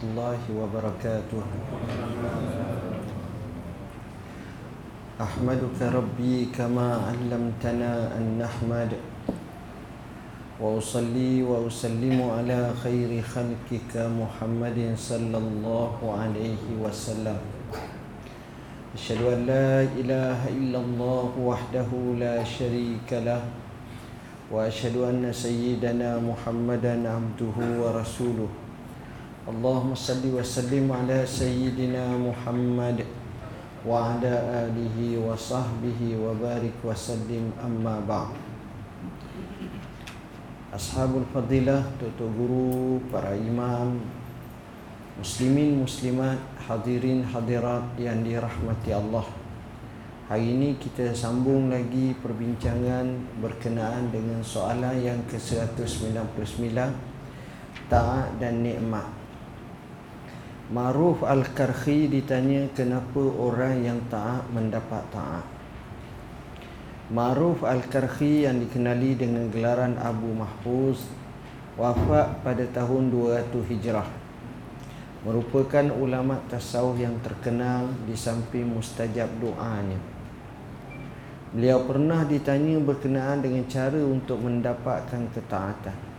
warahmatullahi 0.00 0.48
وبركاته. 0.56 1.44
أحمدك 5.20 5.78
ربي 5.92 6.48
كما 6.56 7.12
علمتنا 7.12 8.16
أن 8.16 8.40
نحمد 8.40 8.96
وأصلي 10.60 11.44
وأسلم 11.44 12.16
على 12.16 12.72
خير 12.80 13.10
خلقك 13.20 13.92
محمد 13.96 14.96
صلى 14.96 15.36
الله 15.36 15.94
عليه 16.00 16.64
وسلم 16.80 17.38
أشهد 18.96 19.20
أن 19.20 19.40
لا 19.44 19.84
إله 19.84 20.38
إلا 20.56 20.78
الله 20.80 21.28
وحده 21.36 21.90
لا 22.16 22.40
شريك 22.40 23.12
له 23.12 23.44
وأشهد 24.48 24.96
أن 24.96 25.20
سيدنا 25.28 26.16
محمدا 26.24 26.94
عبده 27.04 27.56
ورسوله 27.76 28.59
اللهم 29.45 29.93
صل 29.93 30.25
وسلم 30.25 30.89
على 30.89 31.21
سيدنا 31.21 32.17
محمد 32.17 33.05
وعلى 33.85 34.33
آله 34.65 34.97
وصحبه 35.21 35.99
وبارك 36.17 36.77
وسلم 36.81 37.53
أما 37.61 37.95
بعد 38.09 38.33
Ashabul 40.75 41.23
Fadilah, 41.31 41.87
Tutu 41.95 42.27
Guru, 42.35 42.99
para 43.07 43.31
imam, 43.31 43.95
muslimin, 45.15 45.79
muslimat, 45.79 46.35
hadirin, 46.67 47.23
hadirat 47.23 47.95
yang 47.95 48.19
dirahmati 48.19 48.91
Allah. 48.91 49.23
Hari 50.27 50.43
ini 50.43 50.75
kita 50.75 51.15
sambung 51.15 51.71
lagi 51.71 52.11
perbincangan 52.19 53.07
berkenaan 53.39 54.11
dengan 54.11 54.43
soalan 54.43 54.99
yang 54.99 55.23
ke-199 55.31 56.75
Ta'at 57.87 58.35
dan 58.43 58.59
nikmat 58.59 59.18
Maruf 60.70 61.26
Al-Karhi 61.26 62.06
ditanya 62.06 62.70
kenapa 62.70 63.18
orang 63.18 63.82
yang 63.82 63.98
taat 64.06 64.46
mendapat 64.54 65.02
taat. 65.10 65.42
Maruf 67.10 67.66
Al-Karhi 67.66 68.46
yang 68.46 68.62
dikenali 68.62 69.18
dengan 69.18 69.50
gelaran 69.50 69.98
Abu 69.98 70.30
Mahfuz 70.30 71.10
wafat 71.74 72.46
pada 72.46 72.62
tahun 72.70 73.10
200 73.10 73.50
Hijrah. 73.66 74.06
Merupakan 75.26 75.90
ulama 75.90 76.38
tasawuf 76.46 77.02
yang 77.02 77.18
terkenal 77.18 77.90
di 78.06 78.14
samping 78.14 78.70
mustajab 78.70 79.26
doanya. 79.42 79.98
Beliau 81.50 81.82
pernah 81.82 82.22
ditanya 82.22 82.78
berkenaan 82.78 83.42
dengan 83.42 83.66
cara 83.66 83.98
untuk 83.98 84.38
mendapatkan 84.38 85.34
ketaatan. 85.34 86.09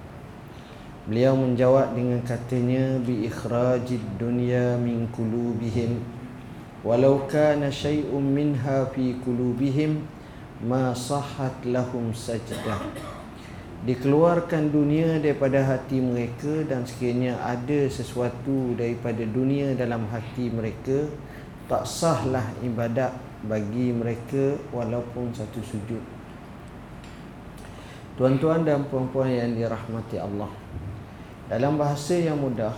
Beliau 1.02 1.34
menjawab 1.34 1.98
dengan 1.98 2.22
katanya 2.22 3.02
bi 3.02 3.26
ikhrajid 3.26 4.22
dunya 4.22 4.78
min 4.78 5.10
qulubihim. 5.10 5.98
Walau 6.86 7.26
kana 7.26 7.74
syai'un 7.74 8.22
minha 8.22 8.86
fi 8.94 9.18
qulubihim 9.18 10.06
ma 10.62 10.94
sahhat 10.94 11.58
lahum 11.66 12.14
sajdah. 12.14 12.86
Dikeluarkan 13.82 14.70
dunia 14.70 15.18
daripada 15.18 15.66
hati 15.66 15.98
mereka 15.98 16.70
dan 16.70 16.86
sekiranya 16.86 17.34
ada 17.42 17.90
sesuatu 17.90 18.78
daripada 18.78 19.26
dunia 19.26 19.74
dalam 19.74 20.06
hati 20.14 20.54
mereka 20.54 21.10
tak 21.66 21.82
sahlah 21.90 22.46
ibadat 22.62 23.10
bagi 23.50 23.90
mereka 23.90 24.54
walaupun 24.70 25.34
satu 25.34 25.66
sujud. 25.66 26.04
Tuan-tuan 28.22 28.62
dan 28.62 28.86
puan-puan 28.86 29.34
yang 29.34 29.58
dirahmati 29.58 30.22
Allah 30.22 30.61
dalam 31.52 31.76
bahasa 31.76 32.16
yang 32.16 32.40
mudah 32.40 32.72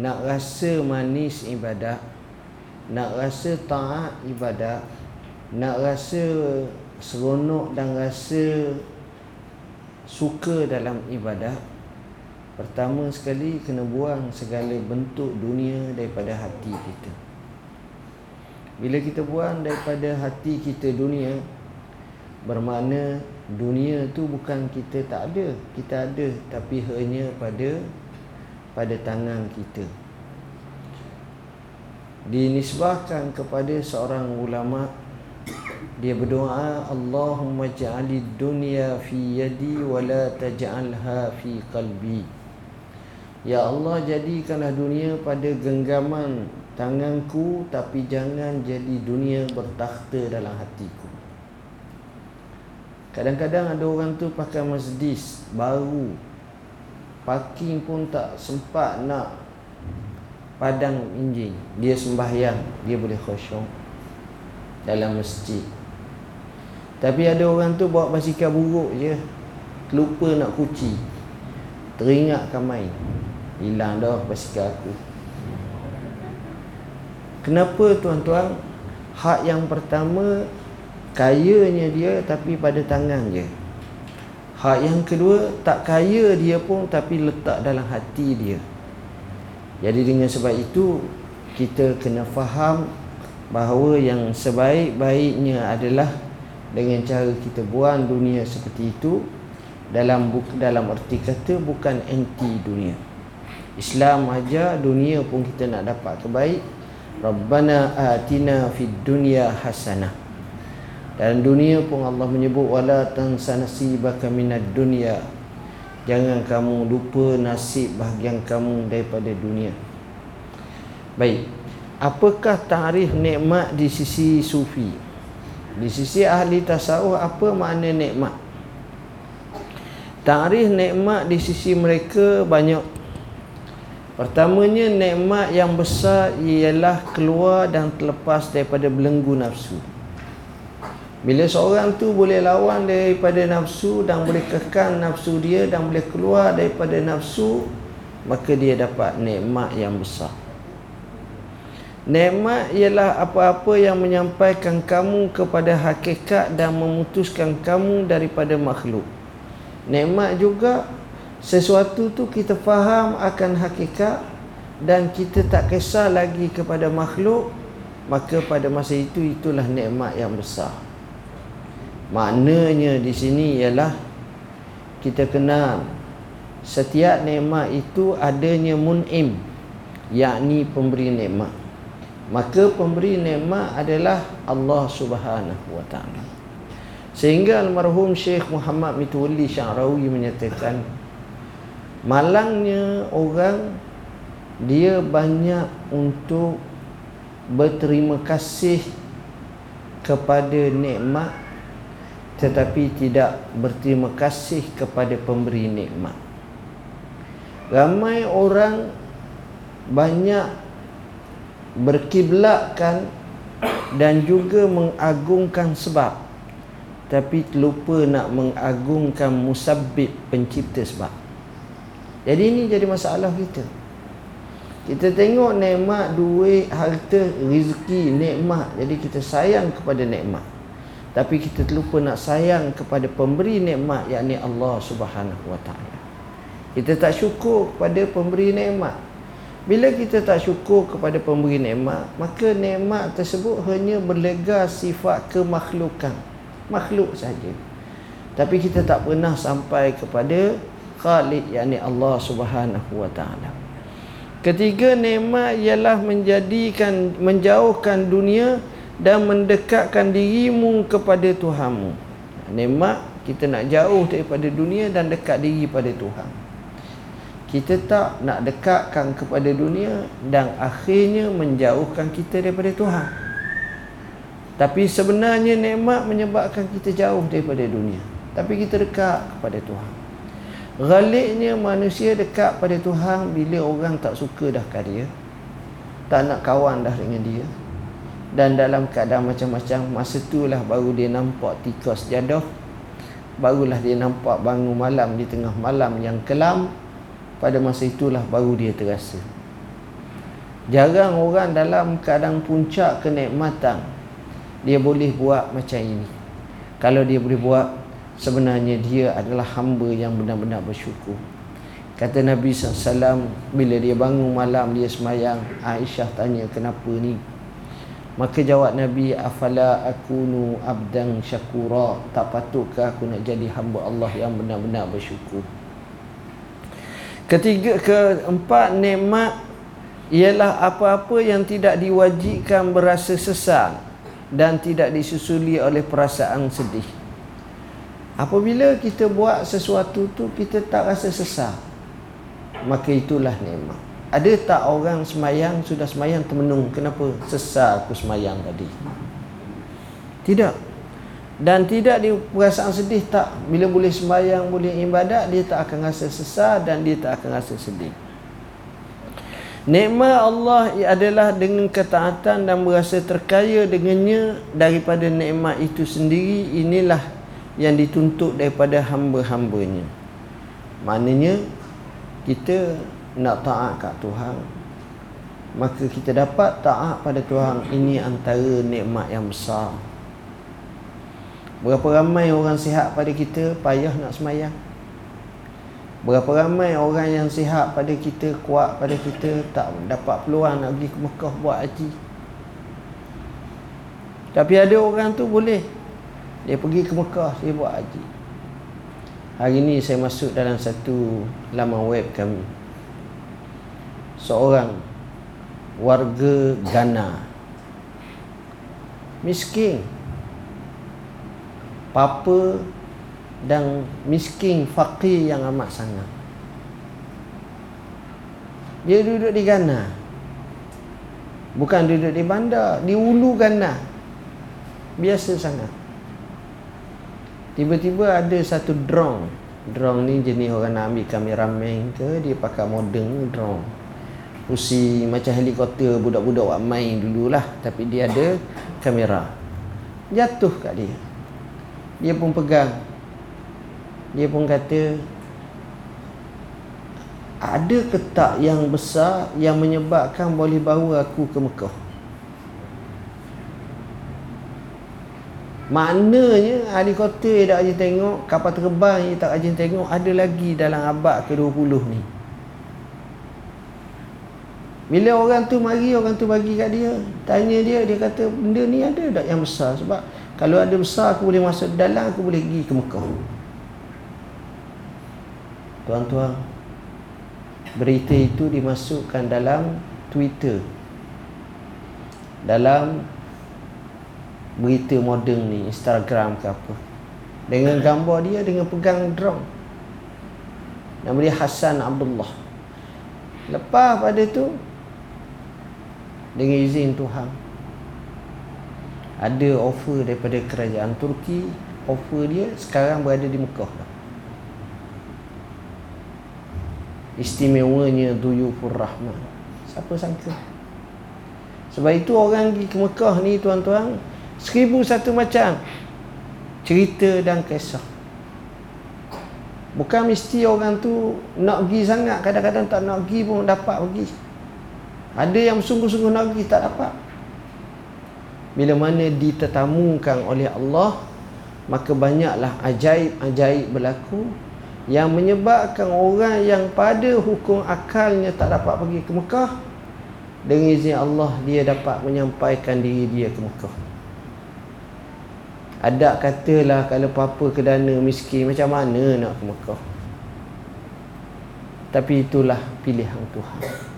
Nak 0.00 0.24
rasa 0.24 0.80
manis 0.80 1.44
ibadat 1.44 2.00
Nak 2.88 3.20
rasa 3.20 3.52
taat 3.68 4.16
ibadat 4.24 4.80
Nak 5.52 5.84
rasa 5.84 6.24
seronok 6.96 7.76
dan 7.76 7.92
rasa 7.92 8.72
Suka 10.08 10.64
dalam 10.64 11.04
ibadat 11.12 11.60
Pertama 12.56 13.12
sekali 13.12 13.60
kena 13.60 13.84
buang 13.84 14.32
segala 14.32 14.72
bentuk 14.80 15.28
dunia 15.36 15.92
daripada 15.92 16.32
hati 16.32 16.72
kita. 16.72 17.12
Bila 18.80 18.96
kita 19.04 19.20
buang 19.20 19.60
daripada 19.60 20.16
hati 20.16 20.64
kita 20.64 20.96
dunia 20.96 21.36
Bermakna 22.48 23.20
dunia 23.54 24.02
tu 24.10 24.26
bukan 24.26 24.66
kita 24.74 25.06
tak 25.06 25.30
ada. 25.30 25.54
Kita 25.78 26.10
ada 26.10 26.26
tapi 26.50 26.82
hanya 26.82 27.30
pada 27.38 27.78
pada 28.74 28.94
tangan 29.06 29.46
kita. 29.54 29.86
Dinisbahkan 32.26 33.30
kepada 33.30 33.78
seorang 33.78 34.34
ulama 34.42 34.90
dia 36.02 36.18
berdoa 36.18 36.90
Allahumma 36.90 37.70
ja'ali 37.70 38.18
dunya 38.34 38.98
fi 38.98 39.38
yadi 39.38 39.78
wa 39.78 40.02
la 40.02 40.26
taj'alha 40.34 41.30
fi 41.38 41.62
qalbi. 41.70 42.26
Ya 43.46 43.62
Allah 43.62 44.02
jadikanlah 44.02 44.74
dunia 44.74 45.14
pada 45.22 45.46
genggaman 45.54 46.50
tanganku 46.74 47.62
tapi 47.70 48.10
jangan 48.10 48.60
jadi 48.66 49.00
dunia 49.06 49.46
bertakhta 49.54 50.26
dalam 50.28 50.50
hatiku 50.58 51.15
Kadang-kadang 53.16 53.72
ada 53.72 53.84
orang 53.88 54.12
tu 54.20 54.28
pakai 54.28 54.60
Mercedes 54.60 55.40
baru. 55.56 56.12
Parking 57.24 57.80
pun 57.80 58.12
tak 58.12 58.36
sempat 58.36 59.00
nak 59.08 59.40
padang 60.60 61.00
enjin. 61.16 61.56
Dia 61.80 61.96
sembahyang, 61.96 62.60
dia 62.84 63.00
boleh 63.00 63.16
khusyuk 63.16 63.64
dalam 64.84 65.16
masjid. 65.16 65.64
Tapi 67.00 67.24
ada 67.24 67.48
orang 67.48 67.80
tu 67.80 67.88
bawa 67.88 68.12
basikal 68.12 68.52
buruk 68.52 68.92
je. 69.00 69.16
Lupa 69.96 70.36
nak 70.36 70.52
kuci. 70.52 70.92
Teringat 71.96 72.52
main. 72.60 72.92
Hilang 73.64 74.04
dah 74.04 74.20
basikal 74.28 74.68
aku. 74.68 74.92
Kenapa 77.48 77.96
tuan-tuan? 77.96 78.60
Hak 79.16 79.48
yang 79.48 79.64
pertama 79.64 80.44
Kayanya 81.16 81.88
dia 81.96 82.12
tapi 82.28 82.60
pada 82.60 82.84
tangan 82.84 83.32
je. 83.32 83.48
Hak 84.56 84.84
yang 84.84 85.00
kedua 85.04 85.52
Tak 85.60 85.84
kaya 85.84 86.32
dia 86.32 86.56
pun 86.56 86.88
tapi 86.88 87.20
letak 87.20 87.64
dalam 87.64 87.84
hati 87.88 88.36
dia. 88.36 88.60
Jadi 89.84 90.00
dengan 90.08 90.24
sebab 90.24 90.56
itu 90.56 91.04
Kita 91.56 91.96
kena 92.00 92.24
faham 92.24 92.88
Bahawa 93.52 94.00
yang 94.00 94.32
sebaik-baiknya 94.32 95.60
adalah 95.76 96.08
Dengan 96.72 97.04
cara 97.04 97.28
kita 97.44 97.60
buang 97.68 98.08
dunia 98.08 98.44
seperti 98.48 98.92
itu 98.92 99.20
dalam 99.86 100.34
dalam 100.58 100.90
erti 100.90 101.22
kata 101.22 101.62
bukan 101.62 102.02
anti 102.10 102.50
dunia. 102.66 102.94
Islam 103.78 104.26
aja 104.32 104.74
dunia 104.74 105.22
pun 105.22 105.46
kita 105.46 105.68
nak 105.68 105.86
dapat 105.86 106.16
kebaik 106.24 106.60
Rabbana 107.20 107.92
atina 107.94 108.72
fid 108.72 108.90
dunya 109.04 109.52
hasanah 109.52 110.25
dan 111.16 111.40
dunia 111.40 111.80
pun 111.80 112.04
Allah 112.04 112.28
menyebut 112.28 112.68
wala 112.68 113.08
tansa 113.16 113.56
nasibaka 113.56 114.28
minad 114.28 114.60
dunya. 114.76 115.16
Jangan 116.04 116.44
kamu 116.46 116.86
lupa 116.86 117.40
nasib 117.40 117.96
bahagian 117.96 118.44
kamu 118.44 118.86
daripada 118.92 119.32
dunia. 119.32 119.72
Baik. 121.16 121.48
Apakah 121.96 122.60
tarikh 122.68 123.10
nikmat 123.16 123.72
di 123.72 123.88
sisi 123.88 124.44
sufi? 124.44 124.92
Di 125.80 125.88
sisi 125.88 126.28
ahli 126.28 126.60
tasawuf 126.60 127.16
apa 127.16 127.56
makna 127.56 127.88
nikmat? 127.90 128.36
Tarikh 130.20 130.68
nikmat 130.68 131.24
di 131.32 131.40
sisi 131.40 131.72
mereka 131.72 132.44
banyak. 132.44 132.84
Pertamanya 134.20 134.92
nikmat 134.92 135.56
yang 135.56 135.72
besar 135.74 136.36
ialah 136.38 137.00
keluar 137.16 137.72
dan 137.72 137.88
terlepas 137.96 138.52
daripada 138.52 138.92
belenggu 138.92 139.32
nafsu. 139.32 139.95
Bila 141.24 141.48
seorang 141.48 141.96
tu 141.96 142.12
boleh 142.12 142.44
lawan 142.44 142.84
daripada 142.84 143.40
nafsu 143.48 144.04
dan 144.04 144.28
boleh 144.28 144.44
kekang 144.44 145.00
nafsu 145.00 145.40
dia 145.40 145.64
dan 145.64 145.88
boleh 145.88 146.04
keluar 146.12 146.52
daripada 146.52 147.00
nafsu, 147.00 147.64
maka 148.28 148.52
dia 148.52 148.76
dapat 148.76 149.16
nikmat 149.16 149.72
yang 149.72 149.96
besar. 149.96 150.28
Nikmat 152.06 152.70
ialah 152.70 153.18
apa-apa 153.18 153.74
yang 153.74 153.98
menyampaikan 153.98 154.78
kamu 154.78 155.34
kepada 155.34 155.74
hakikat 155.74 156.54
dan 156.54 156.70
memutuskan 156.78 157.58
kamu 157.64 158.06
daripada 158.06 158.54
makhluk. 158.54 159.02
Nikmat 159.90 160.38
juga 160.38 160.86
sesuatu 161.42 162.06
tu 162.14 162.30
kita 162.30 162.54
faham 162.54 163.18
akan 163.18 163.58
hakikat 163.58 164.22
dan 164.78 165.10
kita 165.10 165.42
tak 165.50 165.74
kisah 165.74 166.06
lagi 166.06 166.46
kepada 166.46 166.86
makhluk, 166.86 167.50
maka 168.06 168.38
pada 168.46 168.70
masa 168.70 168.94
itu 168.94 169.34
itulah 169.34 169.66
nikmat 169.66 170.14
yang 170.14 170.30
besar. 170.30 170.85
Maknanya 172.14 173.02
di 173.02 173.10
sini 173.10 173.58
ialah 173.58 173.90
kita 175.02 175.26
kenal 175.26 175.82
setiap 176.66 177.22
nikmat 177.22 177.70
itu 177.70 178.18
adanya 178.18 178.74
mun'im. 178.74 179.38
yakni 180.10 180.62
pemberi 180.70 181.10
nikmat 181.10 181.50
maka 182.30 182.70
pemberi 182.74 183.18
nikmat 183.18 183.74
adalah 183.74 184.22
Allah 184.46 184.86
Subhanahu 184.90 185.66
wa 185.70 185.82
taala 185.90 186.22
sehingga 187.14 187.62
almarhum 187.62 188.14
Syekh 188.14 188.46
Muhammad 188.50 188.98
Mitwali 188.98 189.46
Syarawi 189.50 190.06
menyatakan 190.10 190.82
malangnya 192.06 193.10
orang 193.10 193.78
dia 194.62 195.02
banyak 195.02 195.66
untuk 195.90 196.58
berterima 197.50 198.18
kasih 198.26 198.82
kepada 200.02 200.70
nikmat 200.70 201.45
tetapi 202.36 202.92
tidak 203.00 203.40
berterima 203.56 204.12
kasih 204.12 204.60
kepada 204.76 205.16
pemberi 205.16 205.68
nikmat 205.68 206.14
ramai 207.72 208.22
orang 208.28 208.92
banyak 209.90 210.46
berkiblatkan 211.76 213.08
dan 213.96 214.26
juga 214.26 214.68
mengagungkan 214.68 215.72
sebab 215.72 216.24
tapi 217.06 217.46
lupa 217.54 218.02
nak 218.02 218.28
mengagungkan 218.34 219.30
musabbib 219.30 220.10
pencipta 220.28 220.82
sebab 220.82 221.12
jadi 222.26 222.42
ini 222.42 222.66
jadi 222.66 222.84
masalah 222.84 223.30
kita 223.32 223.62
kita 224.86 225.10
tengok 225.18 225.58
nikmat 225.58 226.14
duit, 226.14 226.70
harta, 226.70 227.18
rezeki, 227.42 228.14
nikmat. 228.14 228.70
Jadi 228.78 228.94
kita 229.02 229.18
sayang 229.18 229.74
kepada 229.74 230.06
nikmat. 230.06 230.46
Tapi 231.16 231.40
kita 231.40 231.64
terlupa 231.64 231.96
nak 231.96 232.20
sayang 232.20 232.76
kepada 232.76 233.08
pemberi 233.08 233.56
nikmat 233.56 234.04
yakni 234.12 234.36
Allah 234.36 234.76
Subhanahu 234.84 235.48
Wa 235.48 235.56
Taala. 235.64 235.96
Kita 236.76 236.92
tak 236.92 237.16
syukur 237.16 237.72
kepada 237.72 238.04
pemberi 238.04 238.52
nikmat. 238.52 238.92
Bila 239.64 239.88
kita 239.96 240.20
tak 240.20 240.44
syukur 240.44 240.84
kepada 240.84 241.16
pemberi 241.16 241.56
nikmat, 241.56 242.04
maka 242.20 242.52
nikmat 242.52 243.16
tersebut 243.16 243.64
hanya 243.64 243.96
berlega 243.96 244.68
sifat 244.68 245.32
kemakhlukan. 245.32 246.12
Makhluk 246.68 247.16
saja. 247.16 247.52
Tapi 248.36 248.60
kita 248.60 248.84
tak 248.84 249.08
pernah 249.08 249.32
sampai 249.32 249.96
kepada 249.96 250.60
Khalik 251.00 251.48
yakni 251.48 251.80
Allah 251.80 252.20
Subhanahu 252.20 252.92
Wa 252.92 253.08
Taala. 253.16 253.50
Ketiga 254.44 254.92
nikmat 254.92 255.56
ialah 255.64 255.96
menjadikan 255.96 257.16
menjauhkan 257.16 258.04
dunia 258.04 258.60
dan 258.96 259.28
mendekatkan 259.28 260.12
dirimu 260.12 260.84
kepada 260.88 261.32
Tuhanmu. 261.36 261.92
Nikmat 262.52 263.02
kita 263.26 263.50
nak 263.50 263.66
jauh 263.66 264.06
daripada 264.06 264.46
dunia 264.46 264.86
dan 264.88 265.10
dekat 265.10 265.42
diri 265.42 265.66
pada 265.66 265.90
Tuhan. 265.90 266.30
Kita 267.46 267.74
tak 267.86 268.08
nak 268.22 268.42
dekatkan 268.42 269.14
kepada 269.14 269.50
dunia 269.50 270.06
dan 270.30 270.54
akhirnya 270.58 271.30
menjauhkan 271.30 272.10
kita 272.10 272.42
daripada 272.42 272.70
Tuhan. 272.74 273.06
Tapi 274.56 274.88
sebenarnya 274.88 275.52
nikmat 275.52 276.08
menyebabkan 276.08 276.64
kita 276.72 276.94
jauh 276.94 277.22
daripada 277.28 277.62
dunia. 277.68 278.00
Tapi 278.32 278.64
kita 278.64 278.80
dekat 278.80 279.20
kepada 279.36 279.58
Tuhan. 279.60 279.92
Galiknya 280.76 281.56
manusia 281.56 282.12
dekat 282.12 282.60
pada 282.60 282.76
Tuhan 282.76 283.32
bila 283.32 283.64
orang 283.64 283.96
tak 283.96 284.16
suka 284.16 284.52
dah 284.52 284.64
kat 284.68 284.84
dia. 284.84 285.04
Tak 286.12 286.28
nak 286.28 286.40
kawan 286.44 286.84
dah 286.84 286.92
dengan 286.92 287.20
dia. 287.24 287.44
Dan 288.36 288.60
dalam 288.60 288.84
keadaan 288.92 289.32
macam-macam, 289.32 289.80
masa 289.96 290.20
itulah 290.20 290.60
baru 290.60 290.92
dia 290.92 291.08
nampak 291.08 291.56
tikus 291.64 292.12
jadah. 292.12 292.44
Barulah 293.40 293.80
dia 293.80 293.96
nampak 293.96 294.44
bangun 294.44 294.76
malam 294.76 295.16
di 295.16 295.24
tengah 295.24 295.56
malam 295.56 295.96
yang 296.04 296.20
kelam. 296.28 296.68
Pada 297.40 297.56
masa 297.56 297.88
itulah 297.88 298.20
baru 298.28 298.52
dia 298.56 298.76
terasa. 298.76 299.16
Jarang 300.68 301.16
orang 301.16 301.56
dalam 301.56 301.96
keadaan 302.04 302.44
puncak 302.44 303.00
kenikmatan, 303.00 303.80
dia 304.68 304.76
boleh 304.76 305.16
buat 305.16 305.56
macam 305.56 305.80
ini. 305.80 306.08
Kalau 306.76 307.08
dia 307.08 307.16
boleh 307.16 307.40
buat, 307.40 307.66
sebenarnya 308.20 308.76
dia 308.84 309.16
adalah 309.16 309.48
hamba 309.56 309.88
yang 309.92 310.12
benar-benar 310.16 310.60
bersyukur 310.60 311.16
kata 311.96 312.20
Nabi 312.20 312.52
SAW 312.52 313.24
bila 313.56 313.80
dia 313.80 313.96
bangun 313.96 314.36
malam 314.36 314.76
dia 314.76 314.84
semayang 314.84 315.40
Aisyah 315.64 316.12
tanya 316.12 316.44
kenapa 316.52 316.92
ni 316.92 317.16
maka 318.16 318.40
jawab 318.40 318.72
Nabi 318.72 319.12
afala 319.12 319.84
akunu 319.84 320.56
abdan 320.64 321.20
syakura? 321.20 322.00
Tak 322.16 322.32
patutkah 322.32 322.96
aku 322.96 323.04
nak 323.04 323.20
jadi 323.20 323.52
hamba 323.52 323.84
Allah 323.84 324.08
yang 324.16 324.32
benar-benar 324.40 324.88
bersyukur? 324.88 325.44
Ketiga 327.28 327.76
keempat 327.76 328.72
nikmat 328.80 329.36
ialah 330.08 330.64
apa-apa 330.64 331.20
yang 331.20 331.44
tidak 331.44 331.76
diwajibkan 331.76 332.72
berasa 332.72 333.20
sesal 333.20 333.76
dan 334.32 334.56
tidak 334.64 334.96
disusuli 334.96 335.60
oleh 335.60 335.84
perasaan 335.84 336.48
sedih. 336.48 336.88
Apabila 338.16 338.80
kita 338.80 339.12
buat 339.12 339.44
sesuatu 339.44 340.08
tu 340.16 340.32
kita 340.32 340.64
tak 340.64 340.88
rasa 340.88 341.12
sesal. 341.12 341.52
Maka 342.64 342.88
itulah 342.88 343.36
nikmat 343.44 343.85
Ada 344.06 344.32
tak 344.46 344.62
orang 344.70 345.02
semayang 345.02 345.66
sudah 345.66 345.84
semayang 345.84 346.22
termenung? 346.22 346.70
Kenapa 346.70 347.10
sesal 347.26 347.82
aku 347.82 347.92
semayang 347.92 348.38
tadi? 348.46 348.66
Tidak. 350.22 350.54
Dan 351.36 351.68
tidak 351.68 352.00
di 352.00 352.14
perasaan 352.14 352.72
sedih 352.72 353.02
tak. 353.10 353.28
Bila 353.50 353.68
boleh 353.68 353.92
semayang 353.92 354.48
boleh 354.48 354.72
ibadat 354.80 355.28
Dia 355.28 355.44
tak 355.44 355.68
akan 355.68 355.90
rasa 355.90 356.08
sesal 356.08 356.64
dan 356.64 356.80
dia 356.80 356.96
tak 356.96 357.20
akan 357.20 357.30
rasa 357.36 357.54
sedih. 357.60 357.92
Nikmat 359.66 360.16
Allah 360.22 360.70
adalah 360.86 361.34
dengan 361.34 361.66
ketaatan 361.66 362.46
dan 362.46 362.62
merasa 362.62 363.02
terkaya 363.02 363.66
dengannya 363.66 364.38
daripada 364.54 365.10
nikmat 365.10 365.58
itu 365.58 365.82
sendiri. 365.82 366.54
Inilah 366.62 367.02
yang 367.58 367.74
dituntut 367.74 368.38
daripada 368.38 368.78
hamba-hambanya. 368.78 369.82
Maknanya 370.86 371.42
kita 372.30 372.78
nak 373.16 373.42
taat 373.42 373.80
kat 373.80 373.94
Tuhan 374.00 374.36
maka 375.56 375.88
kita 375.88 376.12
dapat 376.12 376.60
taat 376.60 377.00
pada 377.00 377.16
Tuhan. 377.24 377.64
Ini 377.72 378.04
antara 378.04 378.60
nikmat 378.60 379.08
yang 379.08 379.32
besar. 379.32 379.72
Berapa 381.64 382.04
ramai 382.04 382.28
orang 382.28 382.60
sihat 382.60 382.92
pada 382.92 383.08
kita 383.08 383.56
payah 383.64 383.90
nak 383.96 384.12
semayang? 384.12 384.52
Berapa 386.04 386.44
ramai 386.44 386.76
orang 386.76 387.08
yang 387.08 387.28
sihat 387.32 387.72
pada 387.72 387.90
kita 387.96 388.36
kuat 388.44 388.76
pada 388.76 388.94
kita 388.94 389.42
tak 389.56 389.72
dapat 389.88 390.28
peluang 390.28 390.60
nak 390.60 390.76
pergi 390.76 390.88
ke 390.92 390.98
Mekah 391.00 391.34
buat 391.40 391.58
haji? 391.64 391.90
Tapi 394.36 394.54
ada 394.60 394.76
orang 394.76 395.16
tu 395.16 395.24
boleh. 395.24 395.64
Dia 396.44 396.60
pergi 396.60 396.84
ke 396.84 396.92
Mekah 396.92 397.32
dia 397.40 397.56
buat 397.56 397.72
haji. 397.72 398.02
Hari 399.40 399.58
ni 399.64 399.80
saya 399.80 399.96
masuk 400.04 400.36
dalam 400.36 400.60
satu 400.60 401.24
laman 401.56 401.88
web 401.88 402.12
kami 402.12 402.65
seorang 404.26 404.74
warga 405.78 406.58
Ghana. 406.66 407.22
Miskin. 409.22 409.78
Papa 411.94 412.60
dan 413.46 413.86
miskin 414.04 414.66
fakir 414.68 415.30
yang 415.30 415.46
amat 415.48 415.70
sangat. 415.70 416.08
Dia 418.84 419.00
duduk 419.00 419.32
di 419.32 419.42
Ghana. 419.46 419.80
Bukan 421.56 421.88
duduk 421.88 422.12
di 422.12 422.22
bandar 422.26 422.84
di 422.84 422.92
ulu 422.92 423.38
Ghana. 423.38 423.72
Biasa 425.00 425.40
sangat. 425.40 425.72
Tiba-tiba 427.56 428.20
ada 428.20 428.36
satu 428.44 428.76
drone. 428.76 429.32
Drone 429.72 430.04
ni 430.04 430.14
jenis 430.20 430.52
orang 430.52 430.78
nak 430.78 430.94
ambil 430.94 431.10
kameraman 431.10 431.90
ke 431.98 432.22
Dia 432.22 432.38
pakai 432.38 432.70
modern 432.70 433.34
drone 433.34 433.85
Usi 434.46 435.02
macam 435.10 435.34
helikopter 435.34 435.98
budak-budak 435.98 436.44
buat 436.46 436.62
main 436.62 437.02
dululah. 437.02 437.42
Tapi 437.60 437.82
dia 437.90 438.06
ada 438.06 438.38
kamera. 438.78 439.26
Jatuh 440.14 440.54
kat 440.62 440.78
dia. 440.78 440.94
Dia 441.98 442.14
pun 442.14 442.30
pegang. 442.30 442.70
Dia 444.16 444.32
pun 444.32 444.48
kata 444.48 444.96
Ada 447.36 447.78
ketak 447.92 448.32
yang 448.40 448.64
besar 448.72 449.28
Yang 449.36 449.56
menyebabkan 449.60 450.32
boleh 450.32 450.56
bawa 450.56 451.04
aku 451.04 451.28
ke 451.28 451.36
Mekah? 451.36 451.74
Maknanya 455.66 456.70
ahli 456.72 456.94
kota 456.94 457.26
yang 457.26 457.50
tak 457.50 457.58
rajin 457.60 457.76
tengok 457.76 458.16
Kapal 458.30 458.52
terbang 458.56 458.98
yang 459.02 459.18
tak 459.20 459.30
rajin 459.36 459.54
tengok 459.58 459.86
Ada 459.90 460.10
lagi 460.14 460.50
dalam 460.56 460.80
abad 460.80 461.26
ke-20 461.28 461.72
ni 461.90 462.15
Bila 464.86 465.18
orang 465.18 465.50
tu 465.50 465.58
mari 465.58 465.94
Orang 465.98 466.14
tu 466.14 466.30
bagi 466.30 466.54
kat 466.54 466.70
dia 466.70 466.94
Tanya 467.26 467.58
dia 467.62 467.82
Dia 467.82 467.96
kata 467.98 468.30
benda 468.30 468.62
ni 468.70 468.86
ada 468.86 469.02
tak 469.10 469.26
yang 469.26 469.42
besar? 469.42 469.74
Sebab 469.78 470.00
kalau 470.38 470.62
ada 470.62 470.76
besar 470.78 471.18
Aku 471.18 471.26
boleh 471.26 471.42
masuk 471.42 471.74
dalam 471.74 472.12
Aku 472.14 472.22
boleh 472.22 472.38
pergi 472.38 472.62
ke 472.62 472.72
Mekah. 472.74 473.06
Tuan-tuan 475.90 476.38
Berita 477.76 478.16
itu 478.16 478.48
dimasukkan 478.48 479.28
dalam 479.28 479.76
Twitter. 480.08 480.64
Dalam 482.48 483.04
berita 484.56 484.96
moden 484.96 485.52
ni 485.52 485.68
Instagram 485.68 486.40
ke 486.40 486.48
apa. 486.48 486.74
Dengan 487.52 487.76
gambar 487.84 488.24
dia 488.24 488.40
dengan 488.40 488.64
pegang 488.64 489.12
drone. 489.12 489.44
Nama 491.04 491.18
dia 491.20 491.34
Hassan 491.36 491.84
Abdullah. 491.84 492.32
Lepas 493.52 494.00
pada 494.00 494.22
tu 494.24 494.56
dengan 496.36 496.58
izin 496.62 496.92
Tuhan. 496.94 497.28
Ada 499.16 499.56
offer 499.56 500.04
daripada 500.04 500.36
kerajaan 500.44 500.92
Turki 501.00 501.48
offer 501.88 502.28
dia 502.28 502.46
sekarang 502.60 503.00
berada 503.00 503.24
di 503.24 503.40
Mekah 503.40 503.96
istimewanya 507.16 508.12
Duyufur 508.12 508.72
Rahman. 508.76 509.16
Siapa 509.72 509.92
sangka? 509.96 510.32
Sebab 511.72 511.92
itu 511.92 512.12
orang 512.16 512.52
pergi 512.56 512.66
ke 512.68 512.76
Mekah 512.76 513.14
ni 513.24 513.40
tuan-tuan 513.40 513.96
seribu 514.40 514.80
satu 514.84 515.12
macam. 515.12 515.56
Cerita 516.66 517.22
dan 517.22 517.44
kisah. 517.46 517.82
Bukan 519.76 520.08
mesti 520.08 520.48
orang 520.48 520.80
tu 520.80 521.20
nak 521.36 521.68
pergi 521.68 521.80
sangat. 521.84 522.24
Kadang-kadang 522.24 522.64
tak 522.68 522.80
nak 522.84 523.04
pergi 523.04 523.20
pun 523.28 523.44
dapat 523.44 523.76
pergi 523.80 524.06
ada 525.16 525.40
yang 525.40 525.64
sungguh-sungguh 525.64 526.12
nak 526.12 526.28
pergi 526.30 526.44
tak 526.44 526.68
dapat. 526.68 526.92
Bila 528.52 528.76
mana 528.76 529.08
ditetamukan 529.08 530.28
oleh 530.28 530.48
Allah 530.52 531.00
maka 531.66 531.90
banyaklah 531.96 532.52
ajaib-ajaib 532.62 533.72
berlaku 533.72 534.28
yang 534.86 535.10
menyebabkan 535.10 535.90
orang 535.90 536.46
yang 536.46 536.62
pada 536.76 537.16
hukum 537.18 537.64
akalnya 537.66 538.30
tak 538.30 538.54
dapat 538.54 538.78
pergi 538.78 539.00
ke 539.02 539.10
Mekah 539.10 539.50
dengan 540.46 540.68
izin 540.78 540.94
Allah 540.94 541.32
dia 541.42 541.66
dapat 541.66 542.06
menyampaikan 542.06 542.78
diri 542.78 543.08
dia 543.10 543.32
ke 543.32 543.40
Mekah. 543.40 543.74
Ada 545.80 546.20
katalah 546.20 546.86
kalau 546.92 547.08
dana 547.56 547.94
miskin 548.04 548.52
macam 548.52 548.68
mana 548.68 549.04
nak 549.16 549.32
ke 549.40 549.42
Mekah? 549.48 549.80
Tapi 551.90 552.12
itulah 552.20 552.60
pilihan 552.84 553.24
Tuhan 553.32 553.95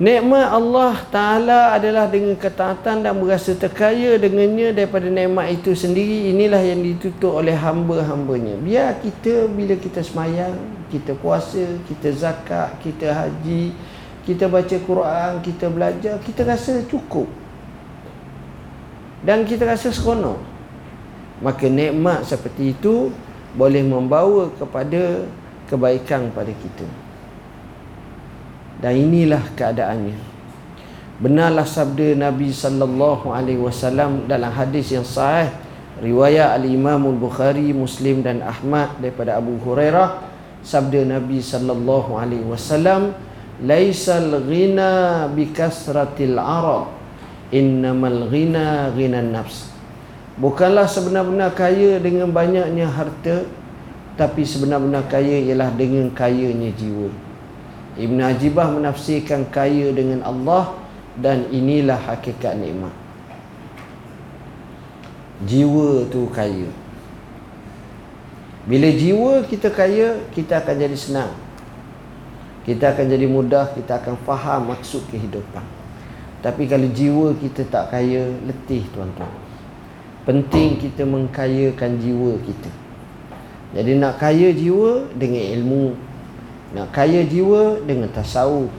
Nikmat 0.00 0.48
Allah 0.48 0.96
Ta'ala 1.12 1.76
adalah 1.76 2.08
dengan 2.08 2.32
ketaatan 2.32 3.04
dan 3.04 3.20
berasa 3.20 3.52
terkaya 3.52 4.16
dengannya 4.16 4.72
daripada 4.72 5.12
nikmat 5.12 5.52
itu 5.52 5.76
sendiri. 5.76 6.32
Inilah 6.32 6.64
yang 6.64 6.80
ditutup 6.80 7.36
oleh 7.36 7.52
hamba-hambanya. 7.52 8.56
Biar 8.64 8.96
kita 9.04 9.44
bila 9.52 9.76
kita 9.76 10.00
semayang, 10.00 10.56
kita 10.88 11.12
puasa, 11.20 11.76
kita 11.84 12.16
zakat, 12.16 12.80
kita 12.80 13.12
haji, 13.12 13.76
kita 14.24 14.48
baca 14.48 14.76
Quran, 14.80 15.32
kita 15.44 15.68
belajar, 15.68 16.16
kita 16.24 16.48
rasa 16.48 16.80
cukup. 16.88 17.28
Dan 19.20 19.44
kita 19.44 19.68
rasa 19.68 19.92
seronok. 19.92 20.40
Maka 21.44 21.68
nikmat 21.68 22.24
seperti 22.24 22.72
itu 22.72 23.12
boleh 23.52 23.84
membawa 23.84 24.48
kepada 24.56 25.28
kebaikan 25.68 26.32
pada 26.32 26.56
kita. 26.56 27.09
Dan 28.80 28.92
inilah 28.96 29.44
keadaannya. 29.54 30.16
Benarlah 31.20 31.68
sabda 31.68 32.16
Nabi 32.16 32.48
sallallahu 32.48 33.28
alaihi 33.28 33.60
wasallam 33.60 34.24
dalam 34.24 34.48
hadis 34.48 34.88
yang 34.88 35.04
sahih 35.04 35.52
riwayat 36.00 36.56
al-Imam 36.56 37.12
al-Bukhari, 37.12 37.76
Muslim 37.76 38.24
dan 38.24 38.40
Ahmad 38.40 38.96
daripada 39.04 39.36
Abu 39.36 39.60
Hurairah 39.60 40.24
sabda 40.64 41.04
Nabi 41.04 41.44
sallallahu 41.44 42.16
alaihi 42.16 42.44
wasallam 42.48 43.12
laisal 43.60 44.44
ghina 44.48 45.28
bi 45.28 45.52
kasratil 45.52 46.40
arab 46.40 46.92
innamal 47.52 48.28
ghina 48.32 48.92
ghina 48.96 49.20
nafs 49.20 49.68
bukanlah 50.40 50.88
sebenar-benar 50.88 51.52
kaya 51.52 52.00
dengan 52.00 52.32
banyaknya 52.32 52.88
harta 52.88 53.44
tapi 54.16 54.44
sebenar-benar 54.44 55.04
kaya 55.08 55.44
ialah 55.48 55.72
dengan 55.76 56.08
kayanya 56.12 56.72
jiwa 56.76 57.12
Ibn 57.98 58.18
Ajibah 58.22 58.70
menafsirkan 58.70 59.50
kaya 59.50 59.90
dengan 59.90 60.22
Allah 60.22 60.78
dan 61.18 61.50
inilah 61.50 61.98
hakikat 61.98 62.54
nikmat. 62.54 62.94
Jiwa 65.42 66.06
tu 66.12 66.28
kaya. 66.30 66.68
Bila 68.68 68.86
jiwa 68.92 69.42
kita 69.48 69.72
kaya, 69.72 70.20
kita 70.36 70.60
akan 70.60 70.74
jadi 70.76 70.96
senang. 70.96 71.32
Kita 72.62 72.92
akan 72.92 73.08
jadi 73.08 73.26
mudah, 73.26 73.72
kita 73.72 73.98
akan 73.98 74.20
faham 74.22 74.68
maksud 74.70 75.08
kehidupan. 75.08 75.64
Tapi 76.44 76.68
kalau 76.68 76.86
jiwa 76.92 77.32
kita 77.40 77.64
tak 77.66 77.90
kaya, 77.90 78.30
letih 78.44 78.84
tuan-tuan. 78.92 79.32
Penting 80.28 80.76
kita 80.76 81.08
mengkayakan 81.08 81.98
jiwa 81.98 82.36
kita. 82.44 82.70
Jadi 83.80 83.96
nak 83.96 84.20
kaya 84.20 84.52
jiwa 84.52 85.08
dengan 85.16 85.44
ilmu, 85.56 85.84
nak 86.70 86.94
kaya 86.94 87.26
jiwa 87.26 87.82
dengan 87.82 88.06
tasawuf. 88.14 88.70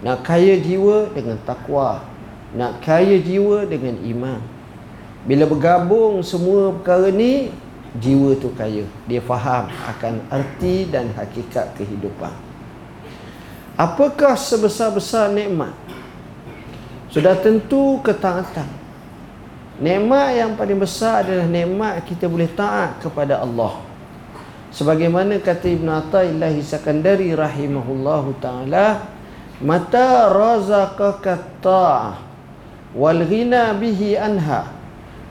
Nak 0.00 0.24
kaya 0.24 0.56
jiwa 0.56 1.12
dengan 1.12 1.36
takwa. 1.44 2.04
Nak 2.56 2.80
kaya 2.80 3.20
jiwa 3.20 3.68
dengan 3.68 3.96
iman. 4.00 4.40
Bila 5.26 5.44
bergabung 5.44 6.22
semua 6.22 6.72
perkara 6.76 7.10
ni 7.12 7.50
Jiwa 7.96 8.36
tu 8.36 8.52
kaya. 8.52 8.84
Dia 9.08 9.24
faham 9.24 9.72
akan 9.72 10.20
arti 10.28 10.84
dan 10.88 11.16
hakikat 11.16 11.72
kehidupan. 11.80 12.32
Apakah 13.76 14.36
sebesar-besar 14.36 15.32
nikmat? 15.32 15.72
Sudah 17.08 17.36
tentu 17.40 18.00
ketaatan. 18.04 18.68
Nikmat 19.80 20.28
yang 20.36 20.52
paling 20.56 20.80
besar 20.80 21.24
adalah 21.24 21.48
nikmat 21.48 22.00
kita 22.04 22.28
boleh 22.28 22.48
taat 22.48 22.96
kepada 23.00 23.40
Allah 23.44 23.85
sebagaimana 24.76 25.40
kata 25.40 25.72
Ibn 25.72 25.88
Atta'illah 26.04 26.52
Sakandari 26.60 27.32
rahimahullahu 27.32 28.36
ta'ala 28.36 29.08
mata 29.64 30.28
razaqaka 30.28 31.64
ta'ah 31.64 32.20
wal 32.92 33.24
ghina 33.24 33.72
bihi 33.72 34.20
anha. 34.20 34.76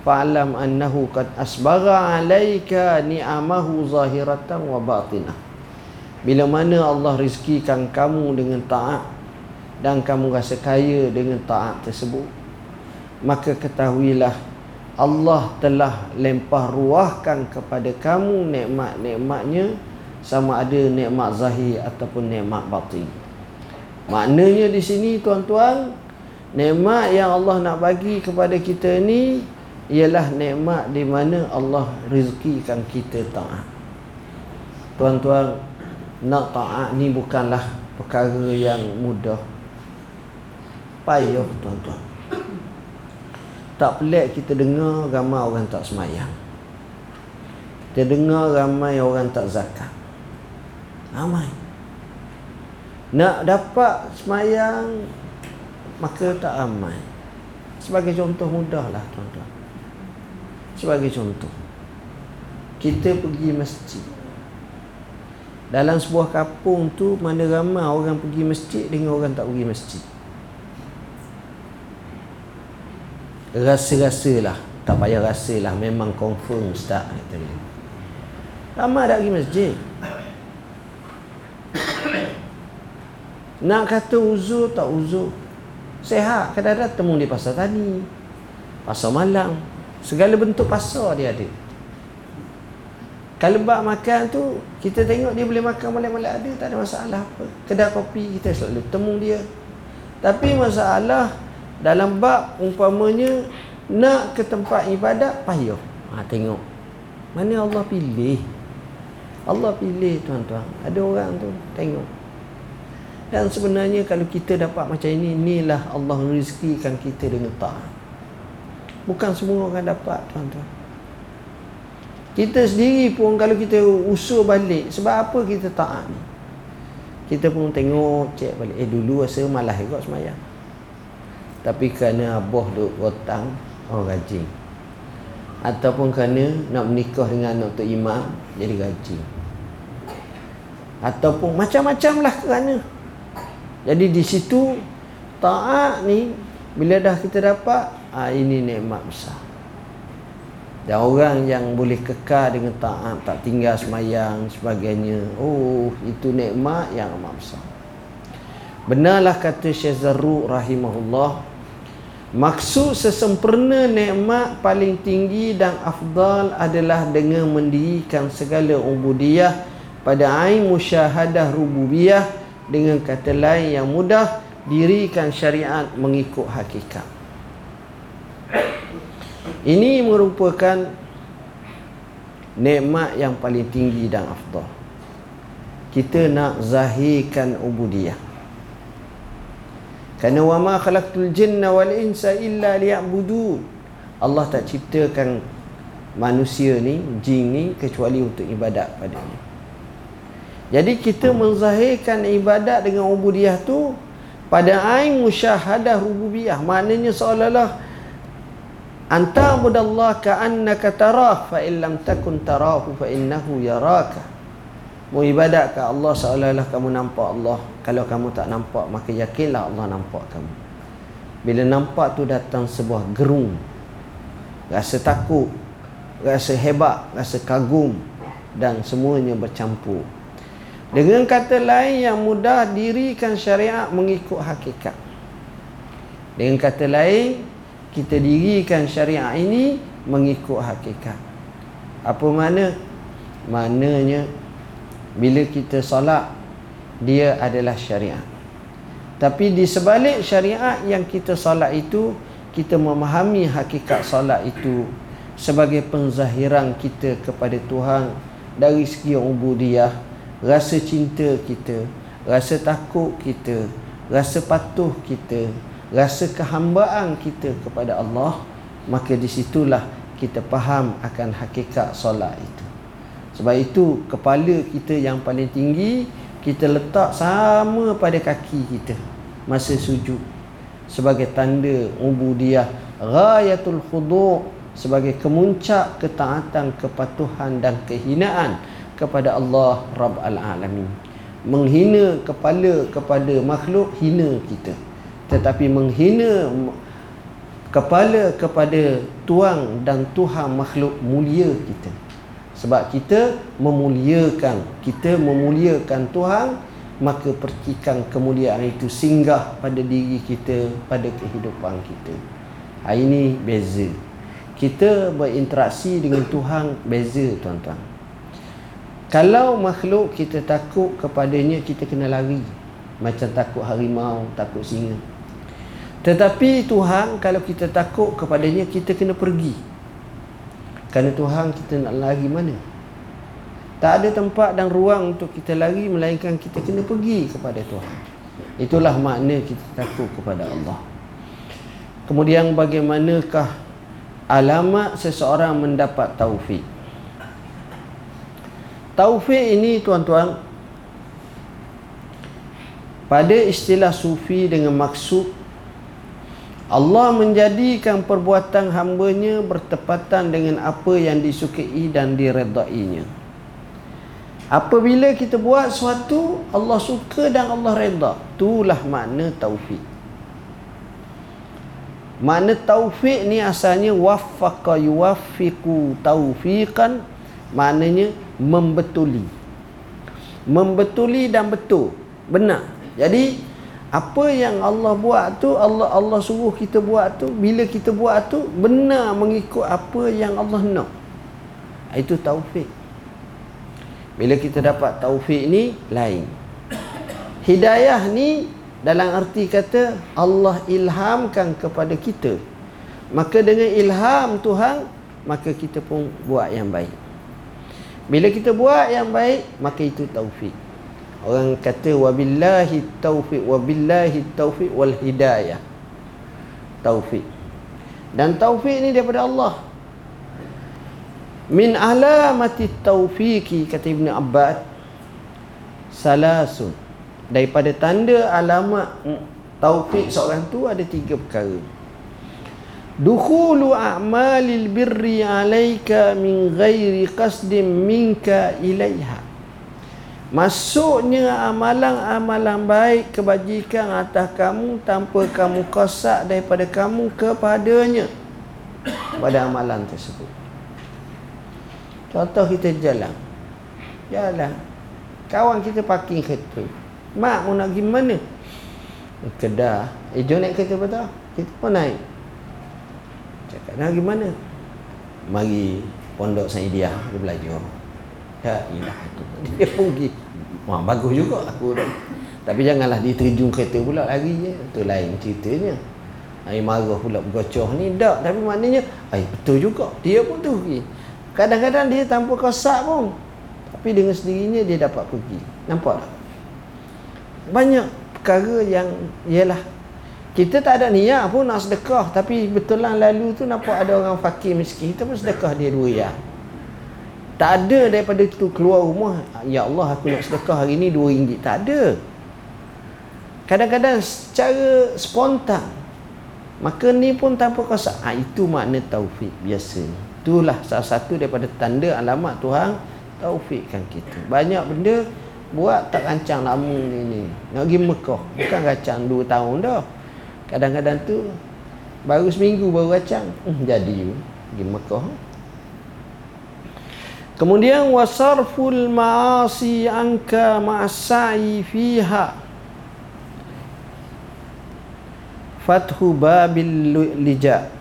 Fa'alam 0.06 0.54
annahu 0.54 1.10
qad 1.10 1.30
asbagha 1.34 2.22
alayka 2.22 3.02
ni'amahu 3.02 3.90
zahiratan 3.90 4.62
wa 4.66 4.78
batinah 4.78 5.34
bila 6.26 6.50
mana 6.50 6.82
Allah 6.90 7.22
rizkikan 7.22 7.94
kamu 7.94 8.34
dengan 8.34 8.62
taat 8.66 9.06
dan 9.86 10.02
kamu 10.02 10.34
rasa 10.34 10.58
kaya 10.58 11.14
dengan 11.14 11.38
taat 11.46 11.86
tersebut 11.86 12.26
maka 13.22 13.54
ketahuilah 13.54 14.34
Allah 14.96 15.52
telah 15.60 16.08
lempah 16.16 16.72
ruahkan 16.72 17.52
kepada 17.52 17.92
kamu 18.00 18.48
nikmat-nikmatnya 18.48 19.76
sama 20.24 20.64
ada 20.64 20.82
nikmat 20.88 21.36
zahir 21.36 21.84
ataupun 21.84 22.32
nikmat 22.32 22.64
batin. 22.72 23.04
Maknanya 24.08 24.72
di 24.72 24.80
sini 24.80 25.20
tuan-tuan, 25.20 25.92
nikmat 26.56 27.12
yang 27.12 27.36
Allah 27.36 27.60
nak 27.60 27.78
bagi 27.84 28.24
kepada 28.24 28.56
kita 28.56 29.04
ni 29.04 29.44
ialah 29.92 30.32
nikmat 30.32 30.96
di 30.96 31.04
mana 31.04 31.44
Allah 31.52 31.92
rezekikan 32.08 32.80
kita 32.88 33.20
taat. 33.36 33.68
Tuan-tuan, 34.96 35.60
nak 36.24 36.56
taat 36.56 36.96
ni 36.96 37.12
bukanlah 37.12 37.68
perkara 38.00 38.48
yang 38.56 38.80
mudah. 39.04 39.44
Payah 41.04 41.46
tuan-tuan. 41.60 42.05
Tak 43.76 44.00
pelik 44.00 44.40
kita 44.40 44.56
dengar 44.56 45.12
ramai 45.12 45.42
orang 45.44 45.68
tak 45.68 45.84
semayang. 45.84 46.32
Kita 47.92 48.08
dengar 48.08 48.56
ramai 48.56 49.00
orang 49.04 49.28
tak 49.36 49.52
zakat. 49.52 49.92
Ramai. 51.12 51.48
Nak 53.16 53.48
dapat 53.48 54.12
semayang, 54.16 55.08
maka 56.00 56.36
tak 56.40 56.56
ramai. 56.56 56.96
Sebagai 57.80 58.16
contoh 58.16 58.48
mudahlah 58.48 59.04
tuan-tuan. 59.16 59.50
Sebagai 60.76 61.12
contoh. 61.12 61.52
Kita 62.80 63.16
pergi 63.16 63.50
masjid. 63.56 64.04
Dalam 65.72 66.00
sebuah 66.00 66.32
kampung 66.32 66.92
tu 66.96 67.20
mana 67.20 67.44
ramai 67.48 67.84
orang 67.84 68.20
pergi 68.20 68.44
masjid 68.44 68.84
dengan 68.88 69.16
orang 69.16 69.36
tak 69.36 69.48
pergi 69.48 69.66
masjid. 69.68 70.04
Rasa-rasa 73.56 74.44
lah 74.44 74.58
tak 74.84 75.00
payah 75.00 75.24
rasa 75.24 75.56
lah 75.64 75.72
memang 75.72 76.12
confirm 76.20 76.76
ustaz 76.76 77.08
kata 77.08 77.36
dia. 77.40 77.56
Ramai 78.76 79.08
tak 79.08 79.24
pergi 79.24 79.32
masjid. 79.32 79.74
Nak 83.64 83.84
kata 83.88 84.18
uzur 84.20 84.68
tak 84.76 84.86
uzur. 84.92 85.32
Sehat. 86.04 86.54
Kadang-kadang 86.54 86.94
temu 86.94 87.14
di 87.16 87.26
pasar 87.26 87.56
tani 87.56 88.04
pasar 88.84 89.10
malam. 89.10 89.58
Segala 90.04 90.36
bentuk 90.38 90.68
pasar 90.70 91.16
dia 91.18 91.32
ada. 91.32 91.48
Kalau 93.42 93.64
makan 93.64 94.22
tu 94.30 94.60
kita 94.84 95.08
tengok 95.08 95.34
dia 95.34 95.44
boleh 95.48 95.64
makan 95.64 95.90
malai-malai 95.96 96.32
ada 96.36 96.52
tak 96.60 96.68
ada 96.70 96.76
masalah 96.78 97.22
apa. 97.24 97.46
Kedai 97.66 97.90
kopi 97.90 98.38
kita 98.38 98.52
selalu 98.52 98.82
temu 98.92 99.18
dia. 99.18 99.40
Tapi 100.20 100.54
masalah 100.54 101.45
dalam 101.86 102.18
bab 102.18 102.58
umpamanya 102.58 103.46
nak 103.86 104.34
ke 104.34 104.42
tempat 104.42 104.90
ibadat 104.90 105.46
payah 105.46 105.78
ha, 106.10 106.26
tengok. 106.26 106.58
Mana 107.38 107.62
Allah 107.62 107.86
pilih? 107.86 108.42
Allah 109.46 109.70
pilih 109.78 110.18
tuan-tuan. 110.26 110.66
Ada 110.82 110.98
orang 110.98 111.38
tu 111.38 111.46
tengok. 111.78 112.08
Dan 113.30 113.46
sebenarnya 113.54 114.02
kalau 114.02 114.26
kita 114.26 114.58
dapat 114.58 114.90
macam 114.90 115.06
ini 115.06 115.38
inilah 115.38 115.86
Allah 115.94 116.18
rezekikan 116.26 116.98
kita 116.98 117.30
dengan 117.30 117.54
taat. 117.62 117.86
Bukan 119.06 119.38
semua 119.38 119.70
orang 119.70 119.86
dapat 119.86 120.26
tuan-tuan. 120.34 120.66
Kita 122.34 122.66
sendiri 122.66 123.14
pun 123.14 123.38
kalau 123.38 123.54
kita 123.54 123.78
usul 124.10 124.42
balik 124.42 124.90
sebab 124.90 125.30
apa 125.30 125.38
kita 125.46 125.70
taat 125.70 126.10
ni? 126.10 126.22
Kita 127.30 127.54
pun 127.54 127.70
tengok 127.70 128.34
cek 128.34 128.58
balik. 128.58 128.76
Eh 128.82 128.90
dulu 128.90 129.22
rasa 129.22 129.46
malas 129.46 129.78
juga 129.78 130.02
semayang 130.02 130.45
tapi 131.66 131.90
kerana 131.90 132.38
abah 132.38 132.70
duk 132.78 132.94
rotang 133.02 133.50
oh 133.90 134.06
rajin 134.06 134.46
ataupun 135.66 136.14
kerana 136.14 136.54
nak 136.70 136.86
menikah 136.86 137.26
dengan 137.26 137.58
anak 137.58 137.82
Tok 137.82 137.90
Imam 137.90 138.30
jadi 138.56 138.86
rajin 138.86 139.22
ataupun 141.02 141.58
macam-macam 141.58 142.14
lah 142.22 142.36
kerana 142.38 142.76
jadi 143.86 144.06
di 144.14 144.24
situ 144.26 144.78
taat 145.42 146.06
ni 146.06 146.34
bila 146.76 147.00
dah 147.00 147.16
kita 147.16 147.40
dapat 147.40 148.06
ha, 148.12 148.34
ini 148.34 148.66
nikmat 148.66 149.00
besar. 149.06 149.38
Dan 150.86 151.02
orang 151.02 151.50
yang 151.50 151.74
boleh 151.74 151.98
kekal 151.98 152.54
dengan 152.54 152.74
taat, 152.78 153.18
tak 153.26 153.42
tinggal 153.42 153.74
semayang 153.74 154.46
sebagainya. 154.54 155.18
Oh, 155.42 155.90
itu 156.06 156.30
nikmat 156.30 156.94
yang 156.94 157.10
amat 157.18 157.34
besar. 157.38 157.64
Benarlah 158.86 159.34
kata 159.42 159.74
Syekh 159.74 159.98
Zarruq 159.98 160.46
rahimahullah. 160.46 161.55
Maksud 162.36 163.00
sesempurna 163.00 163.88
nikmat 163.88 164.60
paling 164.60 165.00
tinggi 165.00 165.56
dan 165.56 165.80
afdal 165.80 166.52
adalah 166.60 167.08
dengan 167.08 167.48
mendirikan 167.48 168.28
segala 168.28 168.76
ubudiyah 168.76 169.64
pada 170.04 170.44
ain 170.44 170.68
musyahadah 170.68 171.56
rububiyah 171.56 172.28
dengan 172.68 173.00
kata 173.00 173.32
lain 173.32 173.80
yang 173.80 173.88
mudah 173.88 174.44
dirikan 174.68 175.32
syariat 175.32 175.88
mengikut 175.96 176.44
hakikat. 176.52 177.08
Ini 179.64 180.04
merupakan 180.04 180.92
nikmat 182.60 183.16
yang 183.16 183.40
paling 183.40 183.64
tinggi 183.72 184.12
dan 184.12 184.28
afdal. 184.28 184.68
Kita 185.96 186.28
nak 186.28 186.60
zahirkan 186.60 187.56
ubudiyah 187.64 188.25
kerana 190.22 190.42
wa 190.44 190.58
ma 190.58 190.76
khalaqtul 190.80 191.32
jinna 191.36 191.72
wal 191.72 191.92
insa 191.92 192.36
illa 192.36 192.80
liya'budun 192.80 193.60
Allah 194.20 194.48
tak 194.48 194.68
ciptakan 194.70 195.44
manusia 196.16 196.80
ni 196.80 197.04
jin 197.20 197.52
ni 197.52 197.64
kecuali 197.76 198.24
untuk 198.24 198.48
ibadat 198.48 198.96
padanya 199.00 199.46
jadi 200.74 200.98
kita 200.98 201.30
menzahirkan 201.30 202.26
ibadat 202.26 202.82
dengan 202.90 203.06
ubudiyah 203.14 203.62
tu 203.62 203.94
pada 204.50 204.82
ain 204.98 205.22
musyahadah 205.22 206.02
rububiyah. 206.02 206.58
Maknanya 206.58 207.14
seolah-olah 207.14 207.70
anta 209.06 209.62
budallah 209.62 210.18
ka'annaka 210.22 210.90
tarah 210.90 211.46
fa 211.50 211.62
in 211.62 211.82
lam 211.82 212.02
takun 212.02 212.42
tarahu 212.42 212.98
fa 212.98 213.06
innahu 213.06 213.62
yaraka. 213.62 214.35
Mu 215.16 215.24
ibadat 215.24 215.72
ke 215.72 215.80
Allah 215.80 216.12
seolah-olah 216.12 216.68
kamu 216.68 216.92
nampak 216.92 217.40
Allah. 217.40 217.56
Kalau 217.88 218.04
kamu 218.04 218.36
tak 218.36 218.52
nampak 218.52 218.84
maka 218.92 219.16
yakinlah 219.16 219.72
Allah 219.72 219.96
nampak 219.96 220.28
kamu. 220.28 220.52
Bila 221.48 221.64
nampak 221.64 222.20
tu 222.20 222.28
datang 222.28 222.68
sebuah 222.68 223.16
gerung. 223.16 223.56
Rasa 224.68 225.00
takut, 225.00 225.48
rasa 226.20 226.52
hebat, 226.60 227.08
rasa 227.16 227.40
kagum 227.40 227.96
dan 228.60 228.84
semuanya 228.84 229.40
bercampur. 229.40 230.04
Dengan 230.92 231.24
kata 231.24 231.64
lain 231.64 232.12
yang 232.12 232.20
mudah 232.20 232.68
dirikan 232.76 233.40
syariat 233.40 233.88
mengikut 233.96 234.44
hakikat. 234.44 235.00
Dengan 236.36 236.60
kata 236.60 236.92
lain, 236.92 237.40
kita 237.96 238.20
dirikan 238.20 238.84
syariat 238.84 239.32
ini 239.40 239.80
mengikut 240.04 240.60
hakikat. 240.60 241.16
Apa 242.04 242.28
mana? 242.28 242.76
Maknanya 243.48 244.28
bila 245.16 245.44
kita 245.48 245.80
solat 245.80 246.32
dia 247.00 247.40
adalah 247.40 247.76
syariat. 247.76 248.24
Tapi 249.16 249.56
di 249.56 249.64
sebalik 249.64 250.20
syariat 250.24 250.84
yang 250.84 251.08
kita 251.08 251.40
solat 251.40 251.72
itu, 251.72 252.12
kita 252.52 252.76
memahami 252.76 253.48
hakikat 253.48 254.04
solat 254.04 254.44
itu 254.44 254.88
sebagai 255.36 255.84
penzahiran 255.88 256.76
kita 256.80 257.20
kepada 257.24 257.60
Tuhan 257.68 258.12
dari 258.56 258.88
segi 258.88 259.16
ubudiyah 259.16 259.92
rasa 260.44 260.80
cinta 260.84 261.40
kita, 261.48 261.88
rasa 262.28 262.60
takut 262.60 263.16
kita, 263.24 263.68
rasa 264.12 264.44
patuh 264.44 264.92
kita, 265.08 265.48
rasa 265.92 266.28
kehambaan 266.32 267.16
kita 267.20 267.56
kepada 267.64 268.00
Allah, 268.00 268.44
maka 268.88 269.16
di 269.16 269.28
situlah 269.32 269.88
kita 270.20 270.44
faham 270.48 270.96
akan 271.04 271.30
hakikat 271.36 271.96
solat 271.96 272.36
itu. 272.36 272.66
Sebab 273.36 273.56
itu 273.60 274.08
kepala 274.08 274.64
kita 274.72 274.96
yang 274.96 275.20
paling 275.20 275.52
tinggi 275.52 276.08
kita 276.46 276.70
letak 276.70 277.10
sama 277.18 277.98
pada 277.98 278.22
kaki 278.22 278.70
kita 278.70 278.94
masa 279.50 279.74
sujud 279.74 280.22
sebagai 280.86 281.26
tanda 281.34 281.90
ubudiyah 281.98 282.70
ghayatul 283.02 283.82
khudu' 283.90 284.46
sebagai 284.78 285.18
kemuncak 285.18 285.98
ketaatan 285.98 286.70
kepatuhan 286.78 287.58
dan 287.66 287.82
kehinaan 287.90 288.62
kepada 288.94 289.34
Allah 289.34 289.90
Rabb 289.98 290.22
Al-Alamin 290.22 290.86
menghina 291.42 292.22
kepala 292.22 292.86
kepada 292.94 293.42
makhluk 293.42 293.90
hina 293.98 294.38
kita 294.46 294.78
tetapi 295.34 295.66
menghina 295.66 296.46
kepala 297.74 298.38
kepada 298.38 299.02
tuang 299.26 299.82
dan 299.82 300.06
Tuhan 300.14 300.54
makhluk 300.54 300.94
mulia 301.02 301.50
kita 301.50 302.05
sebab 302.56 302.88
kita 302.92 303.36
memuliakan 303.60 304.64
kita 304.80 305.20
memuliakan 305.20 306.08
Tuhan 306.16 306.48
maka 307.04 307.36
percikan 307.36 308.08
kemuliaan 308.08 308.64
itu 308.72 308.88
singgah 308.88 309.60
pada 309.60 309.84
diri 309.84 310.24
kita 310.24 310.72
pada 310.88 311.12
kehidupan 311.12 311.76
kita. 311.84 312.16
Hari 312.88 313.04
ini 313.04 313.24
beza. 313.36 313.92
Kita 314.56 315.12
berinteraksi 315.12 316.00
dengan 316.00 316.24
Tuhan 316.32 316.80
beza 316.88 317.36
tuan-tuan. 317.44 317.76
Kalau 319.12 319.60
makhluk 319.60 320.16
kita 320.16 320.40
takut 320.48 320.96
kepadanya 320.96 321.60
kita 321.60 321.84
kena 321.84 322.08
lari. 322.08 322.40
Macam 323.04 323.28
takut 323.36 323.60
harimau 323.68 324.24
takut 324.40 324.64
singa. 324.64 324.96
Tetapi 326.00 326.64
Tuhan 326.64 327.20
kalau 327.20 327.44
kita 327.44 327.68
takut 327.68 328.16
kepadanya 328.16 328.64
kita 328.64 328.96
kena 328.96 329.12
pergi 329.12 329.75
kerana 330.96 331.12
Tuhan 331.12 331.52
kita 331.52 331.84
nak 331.84 331.94
lari 332.00 332.24
mana? 332.24 332.56
Tak 333.84 334.00
ada 334.00 334.16
tempat 334.16 334.56
dan 334.56 334.72
ruang 334.72 335.12
untuk 335.12 335.28
kita 335.36 335.52
lari 335.52 335.92
melainkan 335.92 336.40
kita 336.40 336.64
kena 336.64 336.88
pergi 336.88 337.28
kepada 337.28 337.60
Tuhan. 337.68 337.98
Itulah 338.56 338.96
makna 338.96 339.44
kita 339.44 339.60
takut 339.76 340.08
kepada 340.16 340.48
Allah. 340.48 340.80
Kemudian 342.08 342.56
bagaimanakah 342.56 343.52
alamat 344.32 344.96
seseorang 344.96 345.60
mendapat 345.60 346.16
taufik? 346.16 346.64
Taufik 348.96 349.46
ini 349.52 349.84
tuan-tuan 349.84 350.40
pada 353.12 353.36
istilah 353.36 353.92
sufi 353.92 354.48
dengan 354.48 354.72
maksud 354.72 355.28
Allah 356.66 357.14
menjadikan 357.14 358.02
perbuatan 358.02 358.74
hambanya 358.74 359.46
bertepatan 359.46 360.34
dengan 360.34 360.58
apa 360.66 360.98
yang 360.98 361.22
disukai 361.22 361.86
dan 361.94 362.18
diredainya. 362.18 363.06
Apabila 364.50 365.14
kita 365.14 365.38
buat 365.38 365.70
sesuatu 365.74 366.42
Allah 366.50 366.78
suka 366.82 367.30
dan 367.30 367.54
Allah 367.54 367.74
reda, 367.78 368.12
itulah 368.38 368.82
makna 368.86 369.30
taufik. 369.38 369.82
Makna 372.22 372.58
taufik 372.58 373.26
ni 373.30 373.42
asalnya 373.42 373.94
waffaqa 373.94 374.78
yuwaffiqu 374.82 376.00
taufiqan 376.02 377.06
maknanya 377.54 378.12
membetuli 378.36 379.24
membetuli 380.46 381.32
dan 381.32 381.50
betul 381.50 381.96
benar 382.30 382.68
jadi 383.00 383.40
apa 383.96 384.28
yang 384.28 384.60
Allah 384.60 384.92
buat 384.92 385.40
tu 385.40 385.56
Allah 385.56 385.88
Allah 385.88 386.20
suruh 386.20 386.52
kita 386.52 386.84
buat 386.84 387.16
tu 387.16 387.32
bila 387.32 387.64
kita 387.64 387.96
buat 387.96 388.28
tu 388.28 388.44
benar 388.44 389.16
mengikut 389.16 389.64
apa 389.64 390.12
yang 390.12 390.36
Allah 390.36 390.60
nak. 390.60 390.90
Itu 391.96 392.20
taufik. 392.20 392.68
Bila 394.20 394.36
kita 394.36 394.60
dapat 394.60 395.00
taufik 395.00 395.48
ni 395.48 395.72
lain. 395.88 396.28
Hidayah 397.48 398.04
ni 398.12 398.52
dalam 398.84 399.16
arti 399.16 399.48
kata 399.48 399.96
Allah 400.12 400.60
ilhamkan 400.68 401.56
kepada 401.56 401.96
kita. 401.96 402.36
Maka 403.16 403.40
dengan 403.40 403.72
ilham 403.80 404.44
Tuhan 404.44 404.92
maka 405.24 405.56
kita 405.56 405.80
pun 405.80 406.12
buat 406.28 406.52
yang 406.52 406.68
baik. 406.68 406.92
Bila 408.12 408.28
kita 408.28 408.52
buat 408.52 408.92
yang 408.92 409.08
baik 409.08 409.48
maka 409.64 409.88
itu 409.88 410.04
taufik 410.12 410.65
orang 411.26 411.58
kata 411.58 411.98
wabillahi 411.98 412.86
taufik 413.02 413.42
wabillahi 413.42 414.22
taufik 414.38 414.70
wal 414.72 414.94
hidayah. 414.94 415.60
Taufik 416.86 417.26
dan 418.16 418.40
taufik 418.40 418.80
ni 418.80 418.96
daripada 418.96 419.28
Allah. 419.28 419.60
Min 421.52 421.76
alamati 421.76 422.72
taufiki 422.82 423.68
kata 423.68 423.92
Ibn 423.92 424.08
Abbas 424.16 424.58
salasun. 425.92 426.72
Daripada 427.26 427.74
tanda 427.74 428.32
alamat 428.32 429.02
taufik 429.60 430.14
seorang 430.14 430.48
tu 430.48 430.70
ada 430.70 430.82
tiga 430.86 431.20
perkara. 431.20 431.60
Dukhulu 432.96 433.76
a'malil 433.76 434.72
birri 434.72 435.20
alayka 435.20 436.16
min 436.16 436.56
ghairi 436.56 437.04
qasdin 437.12 437.68
minka 437.84 438.56
ilaiha 438.64 439.25
masuknya 440.34 441.50
amalan-amalan 441.50 442.66
baik 442.66 443.14
kebajikan 443.14 443.90
atas 444.02 444.34
kamu 444.34 444.82
tanpa 444.82 445.26
kamu 445.30 445.62
kosak 445.70 446.26
daripada 446.26 446.66
kamu 446.66 447.14
kepadanya 447.14 448.10
pada 449.22 449.46
amalan 449.46 449.86
tersebut 449.90 450.46
Contoh 452.16 452.48
kita 452.48 452.72
jalan. 452.80 453.12
Jalan. 454.08 454.56
Kawan 455.28 455.60
kita 455.60 455.84
parking 455.84 456.24
kereta. 456.24 456.64
Mak 457.12 457.44
mau 457.44 457.60
nak 457.60 457.76
pergi 457.76 457.84
mana? 457.84 458.16
Kedah. 459.36 459.92
Eh, 460.16 460.24
jom 460.24 460.40
naik 460.40 460.56
kereta 460.56 460.80
betul? 460.80 461.12
Kita 461.36 461.52
pun 461.60 461.76
naik. 461.76 462.00
Cakap 463.52 463.76
nak 463.76 463.92
pergi 463.92 464.04
mana? 464.08 464.30
Mari 465.28 465.84
pondok 466.16 466.48
Saidiah 466.48 466.96
dia 467.12 467.20
belajar. 467.20 467.60
Ya 468.46 468.62
ilah 468.70 469.00
tu. 469.18 469.24
Dia 469.58 469.66
pergi. 469.66 470.14
Wah, 470.70 470.82
bagus 470.86 471.18
juga 471.18 471.50
aku 471.50 471.74
dah. 471.74 471.90
Tapi 472.46 472.62
janganlah 472.62 473.02
dia 473.02 473.18
terjun 473.18 473.50
kereta 473.50 473.82
pula 473.82 474.06
lagi 474.06 474.30
je. 474.38 474.54
Itu 474.54 474.86
lain 474.86 475.18
ceritanya. 475.18 475.74
Ai 476.46 476.62
marah 476.62 477.02
pula 477.02 477.26
bergocoh 477.26 477.74
ni 477.74 477.98
tak. 477.98 478.22
Tapi 478.22 478.38
maknanya, 478.38 478.86
ai 479.10 479.26
betul 479.26 479.58
juga. 479.58 479.90
Dia 480.06 480.22
pun 480.22 480.38
tu 480.46 480.62
pergi. 480.62 480.86
Kadang-kadang 481.34 481.90
dia 481.90 482.06
tanpa 482.06 482.38
kosak 482.38 482.86
pun. 482.86 483.18
Tapi 483.74 483.90
dengan 483.98 484.14
sendirinya 484.14 484.62
dia 484.62 484.78
dapat 484.78 485.10
pergi. 485.10 485.42
Nampak 485.66 486.06
tak? 486.06 486.14
Banyak 487.50 487.86
perkara 488.14 488.62
yang 488.62 488.88
ialah 489.26 489.62
kita 490.38 490.62
tak 490.62 490.84
ada 490.84 490.88
niat 490.94 491.32
pun 491.32 491.48
nak 491.48 491.64
sedekah 491.64 492.12
tapi 492.12 492.52
betul 492.52 492.84
lah 492.84 492.92
lalu 492.92 493.32
tu 493.38 493.48
nampak 493.48 493.72
ada 493.72 493.96
orang 493.96 494.20
fakir 494.20 494.52
miskin 494.52 494.92
kita 494.92 495.08
pun 495.08 495.16
sedekah 495.16 495.54
dia 495.58 495.70
dua 495.72 495.90
ya. 495.90 496.10
Tak 497.36 497.68
ada 497.68 497.92
daripada 497.92 498.24
tu 498.32 498.48
keluar 498.56 498.80
rumah 498.80 499.20
ya 499.44 499.68
Allah 499.68 499.92
aku 499.92 500.08
nak 500.08 500.24
sedekah 500.24 500.64
hari 500.64 500.80
ni 500.80 500.88
dua 500.88 501.12
ringgit. 501.12 501.44
Tak 501.44 501.68
ada. 501.68 502.00
Kadang-kadang 503.46 504.00
secara 504.00 504.96
spontan 504.96 505.64
maka 506.64 506.96
ni 506.96 507.12
pun 507.12 507.36
tanpa 507.36 507.68
kosak. 507.68 508.00
Ha, 508.08 508.16
itu 508.16 508.48
makna 508.48 508.80
taufik 508.88 509.32
biasa. 509.44 509.84
Itulah 510.24 510.58
salah 510.64 510.88
satu 510.88 511.20
daripada 511.20 511.46
tanda 511.60 511.92
alamat 512.00 512.40
Tuhan 512.40 512.80
taufikkan 513.20 513.84
kita. 513.92 514.32
Banyak 514.32 514.64
benda 514.72 515.04
buat 515.52 515.92
tak 515.92 516.08
rancang 516.08 516.48
lama 516.48 516.64
ni 516.72 517.00
ni. 517.06 517.22
Nak 517.52 517.68
pergi 517.68 517.80
Mekah 517.84 518.22
bukan 518.40 518.62
rancang 518.64 519.00
2 519.12 519.28
tahun 519.28 519.56
dah. 519.62 519.84
Kadang-kadang 520.48 520.98
tu 521.04 521.28
baru 522.08 522.28
seminggu 522.32 522.72
baru 522.72 522.96
rancang. 522.96 523.28
Hmm, 523.44 523.62
jadi 523.68 524.16
pergi 524.56 524.66
Mekah 524.66 525.06
kemudian 527.36 527.92
wasarful 527.92 528.90
ma'asi 528.92 529.88
anka 529.88 530.60
ma'asai 530.60 531.64
fiha. 531.68 532.36
Fathu 535.66 536.14
babil 536.14 536.94
lijak 537.26 537.74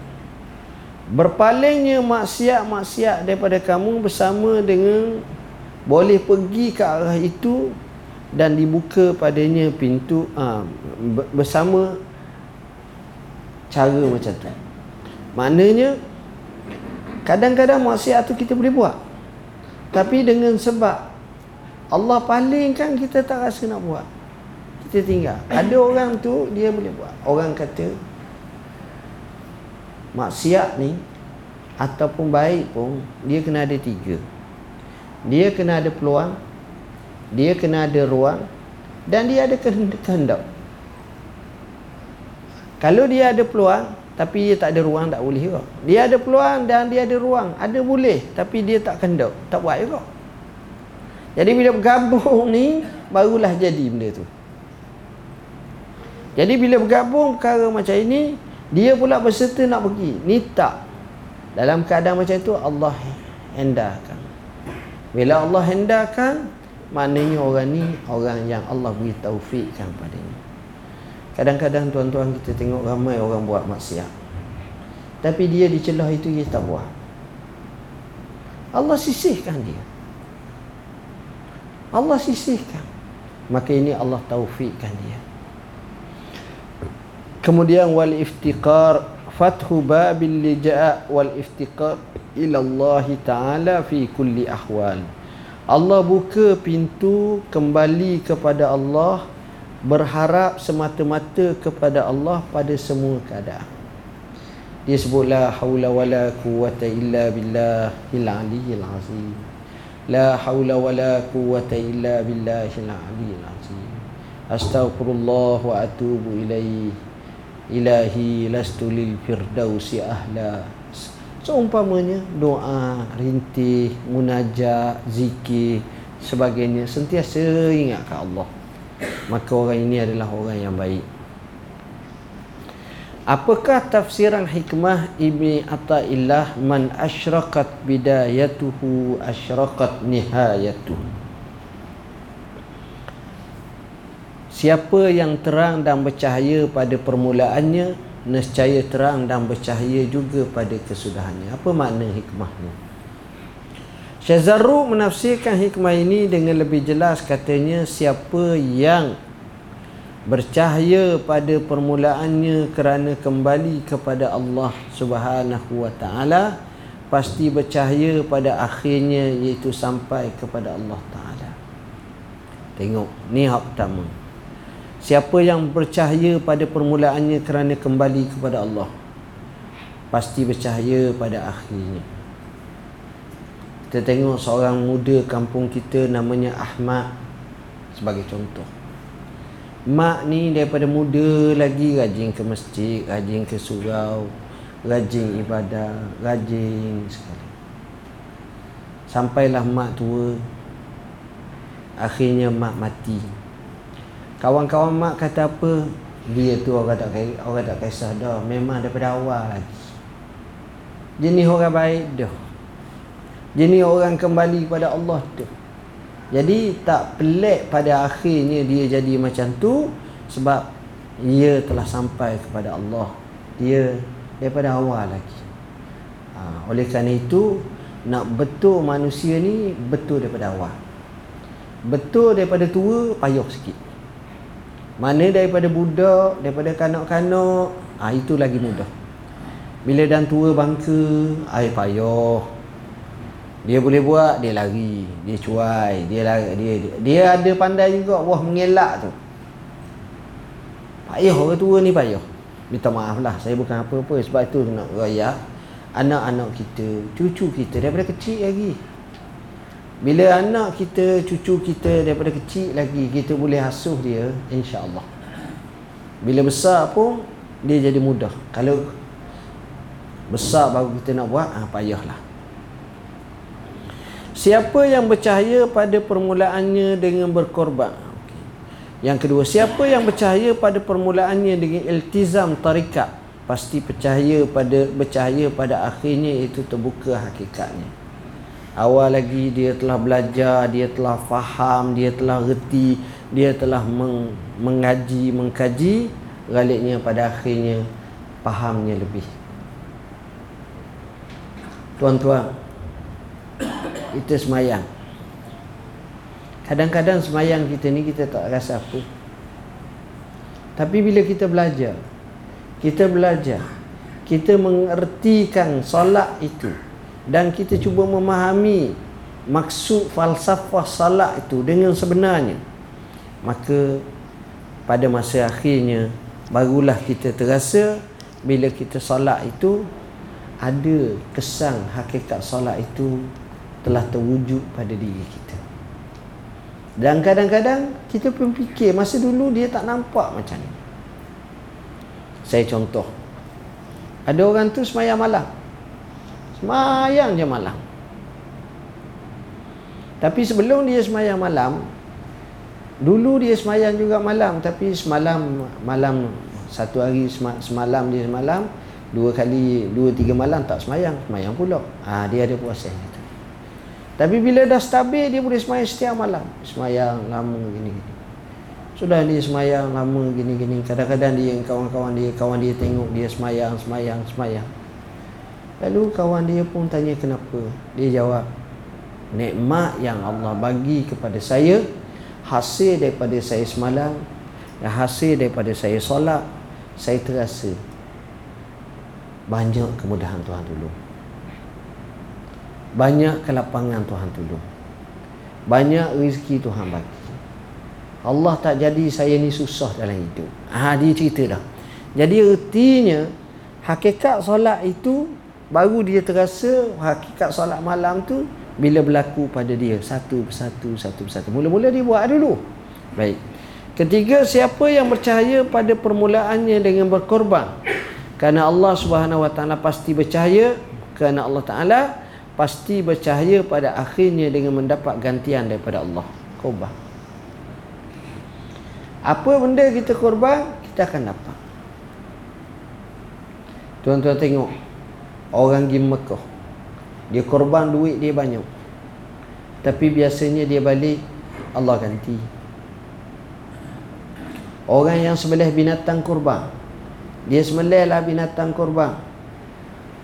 berpalingnya 1.13 2.01
maksiat-maksiat 2.01 3.29
daripada 3.29 3.61
kamu 3.61 4.01
bersama 4.01 4.65
dengan 4.65 5.21
boleh 5.85 6.17
pergi 6.17 6.73
ke 6.73 6.81
arah 6.81 7.13
itu 7.21 7.69
dan 8.33 8.57
dibuka 8.57 9.13
padanya 9.13 9.69
pintu 9.69 10.25
ha, 10.33 10.65
bersama 11.37 12.01
cara 13.69 13.93
macam 13.93 14.33
tu. 14.33 14.49
Maknanya 15.37 16.01
kadang-kadang 17.29 17.85
maksiat 17.85 18.25
tu 18.25 18.33
kita 18.33 18.57
boleh 18.57 18.73
buat 18.73 18.97
tapi 19.95 20.27
dengan 20.27 20.59
sebab 20.59 21.15
Allah 21.89 22.19
palingkan 22.27 22.99
kita 22.99 23.23
tak 23.23 23.47
rasa 23.47 23.71
nak 23.71 23.79
buat. 23.79 24.07
Kita 24.89 25.07
tinggal. 25.07 25.39
Ada 25.47 25.77
orang 25.79 26.19
tu 26.19 26.51
dia 26.51 26.75
boleh 26.75 26.91
buat. 26.91 27.15
Orang 27.23 27.55
kata 27.55 27.95
maksiat 30.19 30.83
ni 30.83 30.99
ataupun 31.79 32.35
baik 32.35 32.75
pun 32.75 32.99
dia 33.23 33.39
kena 33.41 33.63
ada 33.63 33.79
tiga. 33.79 34.19
Dia 35.25 35.55
kena 35.55 35.79
ada 35.79 35.95
peluang 35.95 36.35
dia 37.35 37.53
kena 37.59 37.91
ada 37.91 38.07
ruang 38.07 38.47
dan 39.11 39.27
dia 39.27 39.51
ada 39.51 39.59
kehendak 39.59 40.43
kalau 42.79 43.09
dia 43.11 43.35
ada 43.35 43.43
peluang 43.43 43.91
tapi 44.15 44.51
dia 44.53 44.57
tak 44.59 44.75
ada 44.75 44.81
ruang 44.87 45.11
tak 45.11 45.19
boleh 45.19 45.43
juga. 45.43 45.63
Dia 45.83 46.07
ada 46.07 46.17
peluang 46.19 46.71
dan 46.71 46.87
dia 46.87 47.03
ada 47.03 47.17
ruang. 47.19 47.49
Ada 47.59 47.79
boleh 47.83 48.19
tapi 48.35 48.63
dia 48.63 48.79
tak 48.79 49.03
kehendak 49.03 49.35
tak 49.51 49.61
buat 49.61 49.77
juga. 49.83 50.01
Jadi 51.35 51.51
bila 51.51 51.71
bergabung 51.75 52.47
ni 52.55 52.87
barulah 53.11 53.53
jadi 53.59 53.85
benda 53.91 54.15
tu. 54.15 54.25
Jadi 56.35 56.55
bila 56.59 56.79
bergabung 56.83 57.39
perkara 57.39 57.67
macam 57.71 57.95
ini 57.95 58.39
dia 58.71 58.95
pula 58.95 59.19
berserta 59.19 59.67
nak 59.67 59.87
pergi. 59.87 60.19
Ni 60.23 60.39
tak. 60.55 60.83
Dalam 61.55 61.87
keadaan 61.87 62.19
macam 62.19 62.35
itu 62.35 62.55
Allah 62.55 62.95
hendakan 63.55 64.19
bila 65.15 65.47
Allah 65.47 65.63
hendakan 65.63 66.35
maknanya 66.91 67.39
orang 67.39 67.71
ni 67.71 67.85
orang 68.11 68.51
yang 68.51 68.63
Allah 68.67 68.91
beri 68.91 69.15
taufikkan 69.23 69.87
padanya 69.95 70.37
kadang-kadang 71.35 71.91
tuan-tuan 71.91 72.35
kita 72.41 72.55
tengok 72.55 72.83
ramai 72.87 73.19
orang 73.19 73.43
buat 73.47 73.67
maksiat. 73.67 74.11
Tapi 75.23 75.45
dia 75.49 75.67
di 75.67 75.81
celah 75.81 76.11
itu 76.13 76.31
dia 76.31 76.47
tak 76.47 76.63
buat. 76.67 76.87
Allah 78.75 78.99
sisihkan 78.99 79.59
dia. 79.63 79.83
Allah 81.95 82.19
sisihkan. 82.19 82.83
Maka 83.49 83.71
ini 83.71 83.95
Allah 83.95 84.19
taufikkan 84.27 84.91
dia. 85.05 85.19
Kemudian 87.45 87.93
wal 87.93 88.13
iftiqar 88.17 89.05
fathu 89.37 89.85
babil 89.85 90.43
lija' 90.43 91.07
wal 91.13 91.29
iftiqar 91.37 92.01
ila 92.41 92.57
Allah 92.61 93.07
taala 93.21 93.75
fi 93.85 94.09
kulli 94.11 94.49
ahwal. 94.49 95.05
Allah 95.65 96.01
buka 96.05 96.57
pintu 96.61 97.41
kembali 97.49 98.21
kepada 98.21 98.73
Allah 98.73 99.25
berharap 99.85 100.57
semata-mata 100.57 101.53
kepada 101.61 102.09
Allah 102.09 102.41
pada 102.49 102.73
semua 102.81 103.21
keadaan. 103.29 103.69
Dia 104.89 104.97
sebut 104.97 105.29
la 105.29 105.53
haula 105.53 105.93
wala 105.93 106.33
quwwata 106.41 106.89
illa 106.89 107.29
billahil 107.33 108.29
aliyyil 108.29 108.85
azim 108.85 109.33
la 110.13 110.37
haula 110.37 110.77
wala 110.77 111.25
quwwata 111.33 111.73
illa 111.73 112.21
billahil 112.21 112.93
aliyyil 112.93 113.45
azim 113.49 113.89
astaghfirullah 114.53 115.61
wa 115.65 115.81
atubu 115.81 116.37
ilaihi 116.37 116.93
ilahi 117.73 118.53
lastu 118.53 118.93
lil 118.93 119.17
firdausi 119.25 120.05
ahla. 120.05 120.69
Seumpamanya 121.45 122.21
doa 122.41 123.05
rintih 123.21 123.93
munajat 124.09 125.01
zikir 125.13 125.81
sebagainya 126.21 126.89
sentiasa 126.89 127.69
ingat 127.69 128.01
ke 128.09 128.17
Allah 128.17 128.64
maka 129.29 129.51
orang 129.55 129.79
ini 129.81 129.97
adalah 130.03 130.29
orang 130.31 130.59
yang 130.59 130.75
baik. 130.77 131.05
Apakah 133.25 133.81
tafsiran 133.89 134.45
hikmah 134.45 135.17
ibni 135.17 135.65
ataillah 135.65 136.61
man 136.61 136.93
asyraqat 136.93 137.81
bidayatuhu 137.89 139.17
asyraqat 139.17 140.05
nihayatuhu 140.05 141.25
Siapa 144.53 145.09
yang 145.09 145.41
terang 145.41 145.81
dan 145.81 146.05
bercahaya 146.05 146.69
pada 146.69 147.01
permulaannya 147.01 147.97
Nescaya 148.25 148.81
terang 148.89 149.29
dan 149.29 149.45
bercahaya 149.45 150.09
juga 150.09 150.49
pada 150.49 150.73
kesudahannya. 150.89 151.53
Apa 151.53 151.77
makna 151.77 152.09
hikmah 152.09 152.49
ni? 154.25 154.29
Syazarru 154.29 154.89
menafsirkan 154.89 155.61
hikmah 155.61 155.93
ini 155.93 156.25
dengan 156.25 156.57
lebih 156.57 156.81
jelas 156.81 157.21
katanya 157.21 157.85
siapa 157.85 158.57
yang 158.57 159.21
bercahaya 160.25 161.21
pada 161.21 161.61
permulaannya 161.61 162.73
kerana 162.73 163.13
kembali 163.21 163.85
kepada 163.85 164.33
Allah 164.33 164.73
Subhanahu 164.97 165.85
wa 165.85 165.93
taala 166.01 166.57
pasti 167.13 167.53
bercahaya 167.53 168.25
pada 168.25 168.65
akhirnya 168.65 169.29
iaitu 169.29 169.69
sampai 169.69 170.33
kepada 170.41 170.73
Allah 170.73 170.97
taala. 171.13 171.51
Tengok 172.81 173.13
ni 173.29 173.45
hak 173.45 173.61
pertama. 173.61 174.09
Siapa 175.05 175.37
yang 175.45 175.69
bercahaya 175.69 176.41
pada 176.41 176.65
permulaannya 176.65 177.45
kerana 177.45 177.77
kembali 177.77 178.33
kepada 178.33 178.65
Allah 178.65 178.89
pasti 180.09 180.49
bercahaya 180.49 181.13
pada 181.13 181.53
akhirnya. 181.53 182.14
Kita 183.95 184.11
tengok 184.11 184.35
seorang 184.35 184.91
muda 184.91 185.23
kampung 185.31 185.71
kita 185.71 186.11
namanya 186.11 186.51
Ahmad 186.59 187.15
sebagai 187.95 188.27
contoh. 188.27 188.67
Mak 189.87 190.27
ni 190.27 190.51
daripada 190.51 190.83
muda 190.83 191.55
lagi 191.55 191.95
rajin 191.95 192.35
ke 192.35 192.43
masjid, 192.43 193.07
rajin 193.07 193.47
ke 193.47 193.55
surau, 193.55 194.27
rajin 194.83 195.39
ibadah, 195.39 195.95
rajin 196.19 197.07
sekali. 197.07 197.47
Sampailah 199.07 199.63
mak 199.63 199.95
tua. 199.95 200.43
Akhirnya 201.95 202.51
mak 202.51 202.75
mati. 202.75 203.23
Kawan-kawan 204.43 204.91
mak 204.91 205.23
kata 205.23 205.47
apa? 205.47 205.87
Dia 206.35 206.59
tu 206.67 206.75
orang 206.75 206.99
tak 206.99 207.15
orang 207.47 207.63
tak 207.63 207.79
kisah 207.79 208.11
dah. 208.19 208.43
Memang 208.43 208.83
daripada 208.83 209.15
awal 209.15 209.55
lagi. 209.55 209.79
Jenis 211.23 211.47
orang 211.47 211.71
baik 211.71 212.27
dah 212.27 212.54
jenis 213.55 213.83
orang 213.87 214.19
kembali 214.19 214.67
kepada 214.67 214.91
Allah 214.91 215.23
tu. 215.39 215.47
Jadi 216.35 216.75
tak 216.83 217.23
pelik 217.23 217.71
pada 217.71 218.11
akhirnya 218.11 218.67
dia 218.67 218.99
jadi 218.99 219.15
macam 219.15 219.55
tu 219.63 219.87
sebab 220.27 220.67
ia 221.23 221.63
telah 221.63 221.87
sampai 221.87 222.35
kepada 222.43 222.75
Allah. 222.75 223.15
Dia 223.63 223.95
daripada 224.43 224.75
awal 224.75 225.15
lagi. 225.15 225.39
Ha, 226.35 226.67
oleh 226.67 226.85
kerana 226.91 227.15
itu 227.15 227.63
nak 228.05 228.27
betul 228.35 228.83
manusia 228.83 229.39
ni 229.39 229.71
betul 229.71 230.27
daripada 230.27 230.51
awal. 230.51 230.75
Betul 231.87 232.35
daripada 232.35 232.67
tua 232.67 233.15
payah 233.15 233.47
sikit. 233.47 233.77
Mana 234.99 235.31
daripada 235.31 235.71
budak 235.71 236.43
daripada 236.43 236.71
kanak-kanak 236.75 237.71
ha, 238.03 238.11
itu 238.11 238.35
lagi 238.35 238.59
mudah. 238.59 238.89
Bila 239.85 240.03
dan 240.09 240.27
tua 240.27 240.51
bangka 240.57 240.99
ai 241.53 241.71
payah 241.71 242.54
dia 243.65 243.81
boleh 243.81 244.01
buat 244.05 244.45
dia 244.45 244.53
lari 244.53 245.09
dia 245.25 245.37
cuai 245.41 246.05
dia 246.05 246.21
lari 246.21 246.53
dia 246.53 246.73
dia, 246.77 246.93
dia 247.01 247.21
ada 247.33 247.51
pandai 247.57 247.97
juga 247.97 248.21
wah 248.21 248.41
mengelak 248.45 249.09
tu. 249.09 249.11
Payah 251.09 251.37
orang 251.37 251.57
tua 251.57 251.77
ni 251.81 251.89
payah. 251.89 252.21
Minta 252.69 252.93
maaf 252.93 253.25
lah 253.25 253.37
saya 253.41 253.57
bukan 253.57 253.81
apa-apa 253.81 254.21
sebab 254.21 254.41
itu 254.45 254.69
nak 254.69 254.89
raya 254.93 255.33
anak-anak 255.97 256.53
kita 256.61 256.87
cucu 257.17 257.49
kita 257.57 257.81
daripada 257.81 258.05
kecil 258.13 258.45
lagi. 258.45 258.73
Bila 260.05 260.45
anak 260.45 260.77
kita 260.77 261.25
cucu 261.25 261.73
kita 261.73 262.05
daripada 262.05 262.29
kecil 262.37 262.77
lagi 262.77 263.09
kita 263.09 263.33
boleh 263.33 263.65
asuh 263.65 263.97
dia 264.05 264.29
insya-Allah. 264.53 265.05
Bila 266.21 266.45
besar 266.45 266.93
pun 266.93 267.25
dia 267.65 267.81
jadi 267.81 267.97
mudah. 267.97 268.33
Kalau 268.53 268.93
besar 270.29 270.69
baru 270.69 270.93
kita 271.01 271.17
nak 271.17 271.33
buat 271.33 271.49
ah 271.49 271.65
payahlah 271.73 272.24
Siapa 274.35 274.83
yang 274.83 275.07
bercahaya 275.07 275.63
pada 275.71 276.03
permulaannya 276.03 276.99
dengan 276.99 277.31
berkorban? 277.31 277.95
Yang 278.99 279.19
kedua 279.29 279.43
Siapa 279.47 279.87
yang 279.87 280.03
bercahaya 280.03 280.51
pada 280.59 280.83
permulaannya 280.83 281.55
dengan 281.55 281.83
iltizam 281.87 282.59
tarikat? 282.59 283.15
Pasti 283.47 283.79
percaya 283.79 284.43
pada 284.51 284.91
bercahaya 284.91 285.47
pada 285.55 285.87
akhirnya 285.87 286.51
itu 286.51 286.67
terbuka 286.67 287.15
hakikatnya. 287.15 287.87
Awal 288.75 289.15
lagi 289.15 289.55
dia 289.55 289.71
telah 289.79 289.95
belajar, 289.95 290.67
dia 290.67 290.91
telah 290.91 291.15
faham, 291.31 291.95
dia 291.95 292.11
telah 292.11 292.43
reti 292.43 292.99
Dia 293.31 293.55
telah 293.55 293.87
meng, 293.87 294.35
mengaji, 294.59 295.31
mengkaji. 295.31 296.11
Galiknya 296.51 296.99
pada 296.99 297.31
akhirnya 297.31 297.87
fahamnya 298.43 298.99
lebih. 298.99 299.23
Tuan-tuan 302.03 302.64
kita 304.23 304.39
semayang. 304.39 304.85
Kadang-kadang 306.65 307.21
semayang 307.21 307.69
kita 307.69 307.93
ni 307.93 308.07
kita 308.07 308.31
tak 308.31 308.49
rasa 308.49 308.81
apa. 308.81 309.01
Tapi 310.75 310.97
bila 311.05 311.21
kita 311.23 311.45
belajar 311.47 311.95
kita 312.85 313.09
belajar 313.09 313.65
kita 314.29 314.61
mengertikan 314.61 315.81
solat 315.81 316.37
itu 316.45 316.69
dan 317.25 317.49
kita 317.49 317.81
cuba 317.81 318.05
memahami 318.05 318.93
maksud 319.49 320.13
falsafah 320.13 320.85
salat 320.85 321.33
itu 321.41 321.65
dengan 321.65 321.97
sebenarnya 321.97 322.61
maka 323.41 324.05
pada 324.85 325.09
masa 325.09 325.49
akhirnya 325.49 326.13
barulah 326.53 327.01
kita 327.01 327.33
terasa 327.33 327.97
bila 328.45 328.69
kita 328.69 329.01
solat 329.01 329.49
itu 329.49 329.81
ada 330.61 331.17
kesan 331.33 331.89
hakikat 331.97 332.45
solat 332.45 332.85
itu 332.85 333.25
telah 333.85 334.03
terwujud 334.09 334.65
pada 334.73 334.91
diri 334.91 335.25
kita. 335.29 335.57
Dan 336.95 337.21
kadang-kadang 337.21 337.91
kita 338.09 338.33
pun 338.33 338.55
fikir 338.55 338.97
masa 338.97 339.21
dulu 339.21 339.51
dia 339.53 339.69
tak 339.69 339.85
nampak 339.85 340.33
macam 340.33 340.57
ni. 340.57 340.71
Saya 342.47 342.65
contoh. 342.65 343.05
Ada 344.25 344.41
orang 344.41 344.73
tu 344.73 344.81
semayang 344.81 345.21
malam. 345.21 345.45
Semayang 346.59 347.37
je 347.37 347.45
malam. 347.45 347.77
Tapi 350.23 350.41
sebelum 350.41 350.89
dia 350.89 351.05
semayang 351.05 351.37
malam, 351.37 351.85
dulu 353.03 353.37
dia 353.43 353.53
semayang 353.53 354.01
juga 354.01 354.17
malam. 354.17 354.65
Tapi 354.65 354.97
semalam, 354.97 355.69
malam 355.85 356.33
satu 356.73 357.05
hari 357.05 357.29
semalam 357.61 358.09
dia 358.09 358.25
semalam, 358.25 358.65
dua 359.13 359.35
kali, 359.35 359.91
dua 359.93 360.15
tiga 360.15 360.33
malam 360.33 360.65
tak 360.65 360.81
semayang, 360.81 361.19
semayang 361.29 361.53
pula. 361.53 361.83
Ha, 362.07 362.31
dia 362.33 362.49
ada 362.49 362.57
puasa. 362.57 362.89
Tapi 364.15 364.39
bila 364.39 364.63
dah 364.63 364.79
stabil 364.79 365.27
dia 365.27 365.43
boleh 365.43 365.59
semayang 365.59 365.89
setiap 365.91 366.15
malam. 366.15 366.47
Semayang 366.63 367.27
lama 367.27 367.59
gini-gini. 367.75 368.13
Sudah 368.95 369.27
dia 369.27 369.43
semayang 369.43 369.91
lama 369.91 370.31
gini-gini. 370.31 370.79
Kadang-kadang 370.87 371.35
dia 371.35 371.59
kawan-kawan 371.67 372.15
dia, 372.15 372.31
kawan 372.39 372.63
dia 372.63 372.75
tengok 372.79 373.11
dia 373.11 373.27
semayang, 373.27 373.75
semayang, 373.75 374.23
semayang. 374.31 374.69
Lalu 375.83 376.15
kawan 376.15 376.47
dia 376.47 376.63
pun 376.63 376.87
tanya 376.87 377.19
kenapa. 377.19 377.59
Dia 377.99 378.23
jawab, 378.23 378.47
nikmat 379.35 379.99
yang 379.99 380.23
Allah 380.23 380.55
bagi 380.55 381.03
kepada 381.11 381.43
saya 381.43 381.83
hasil 382.47 383.03
daripada 383.03 383.35
saya 383.43 383.67
semalam 383.67 384.15
dan 384.79 384.91
hasil 384.93 385.41
daripada 385.41 385.73
saya 385.75 385.99
solat 385.99 386.45
saya 386.95 387.19
terasa 387.25 387.75
banyak 389.51 389.91
kemudahan 389.99 390.39
Tuhan 390.47 390.65
dulu 390.69 390.89
banyak 392.95 393.43
kelapangan 393.43 394.07
Tuhan 394.07 394.29
tolong. 394.35 394.65
Banyak 395.67 396.09
rezeki 396.15 396.63
Tuhan 396.63 396.87
bagi. 396.95 397.19
Allah 398.25 398.55
tak 398.57 398.81
jadi 398.81 399.05
saya 399.13 399.37
ni 399.37 399.53
susah 399.53 399.93
dalam 400.01 400.17
hidup. 400.17 400.49
Ha, 400.73 400.97
dia 400.97 401.13
cerita 401.13 401.43
dah. 401.59 401.63
Jadi 402.15 402.37
ertinya 402.41 403.29
hakikat 403.85 404.41
solat 404.41 404.81
itu 404.87 405.29
baru 405.69 406.01
dia 406.07 406.25
terasa 406.25 406.89
hakikat 406.97 407.53
solat 407.53 407.83
malam 407.85 408.25
tu 408.25 408.49
bila 408.81 409.05
berlaku 409.05 409.51
pada 409.51 409.75
dia. 409.77 410.01
Satu 410.01 410.47
persatu 410.47 410.97
satu 410.97 411.27
persatu. 411.27 411.53
Mula-mula 411.53 411.93
dia 411.93 412.01
buat 412.01 412.25
dulu. 412.31 412.57
Baik. 413.13 413.37
Ketiga 413.95 414.43
siapa 414.43 414.91
yang 414.91 415.07
percaya 415.07 415.63
pada 415.63 415.93
permulaannya 415.95 416.81
dengan 416.81 417.07
berkorban? 417.13 417.71
Kerana 418.41 418.67
Allah 418.67 418.93
Subhanahu 418.99 419.45
Wa 419.47 419.51
Taala 419.53 419.77
pasti 419.79 420.17
bercahaya. 420.17 420.75
Kerana 421.15 421.47
Allah 421.47 421.63
Taala 421.63 422.01
pasti 422.55 423.03
bercahaya 423.03 423.63
pada 423.67 423.99
akhirnya 423.99 424.51
dengan 424.51 424.79
mendapat 424.79 425.19
gantian 425.19 425.67
daripada 425.67 426.03
Allah. 426.03 426.27
Korban 426.63 427.05
apa 429.25 429.57
benda 429.57 429.89
kita 429.89 430.13
korban 430.13 430.69
kita 430.93 431.09
akan 431.09 431.33
dapat. 431.33 431.57
Tuan-tuan 434.05 434.37
tengok 434.37 434.69
orang 435.49 435.89
pergi 435.89 436.01
Mekah 436.05 436.43
dia 437.33 437.41
korban 437.41 437.89
duit 437.89 438.21
dia 438.21 438.37
banyak. 438.37 438.61
Tapi 439.81 440.13
biasanya 440.13 440.69
dia 440.69 440.85
balik 440.85 441.25
Allah 441.73 441.97
ganti. 442.05 442.37
Orang 444.85 445.17
yang 445.17 445.41
sembelih 445.41 445.73
binatang 445.73 446.21
korban 446.21 446.69
dia 447.49 447.65
sembelihlah 447.65 448.21
binatang 448.29 448.77
korban. 448.77 449.17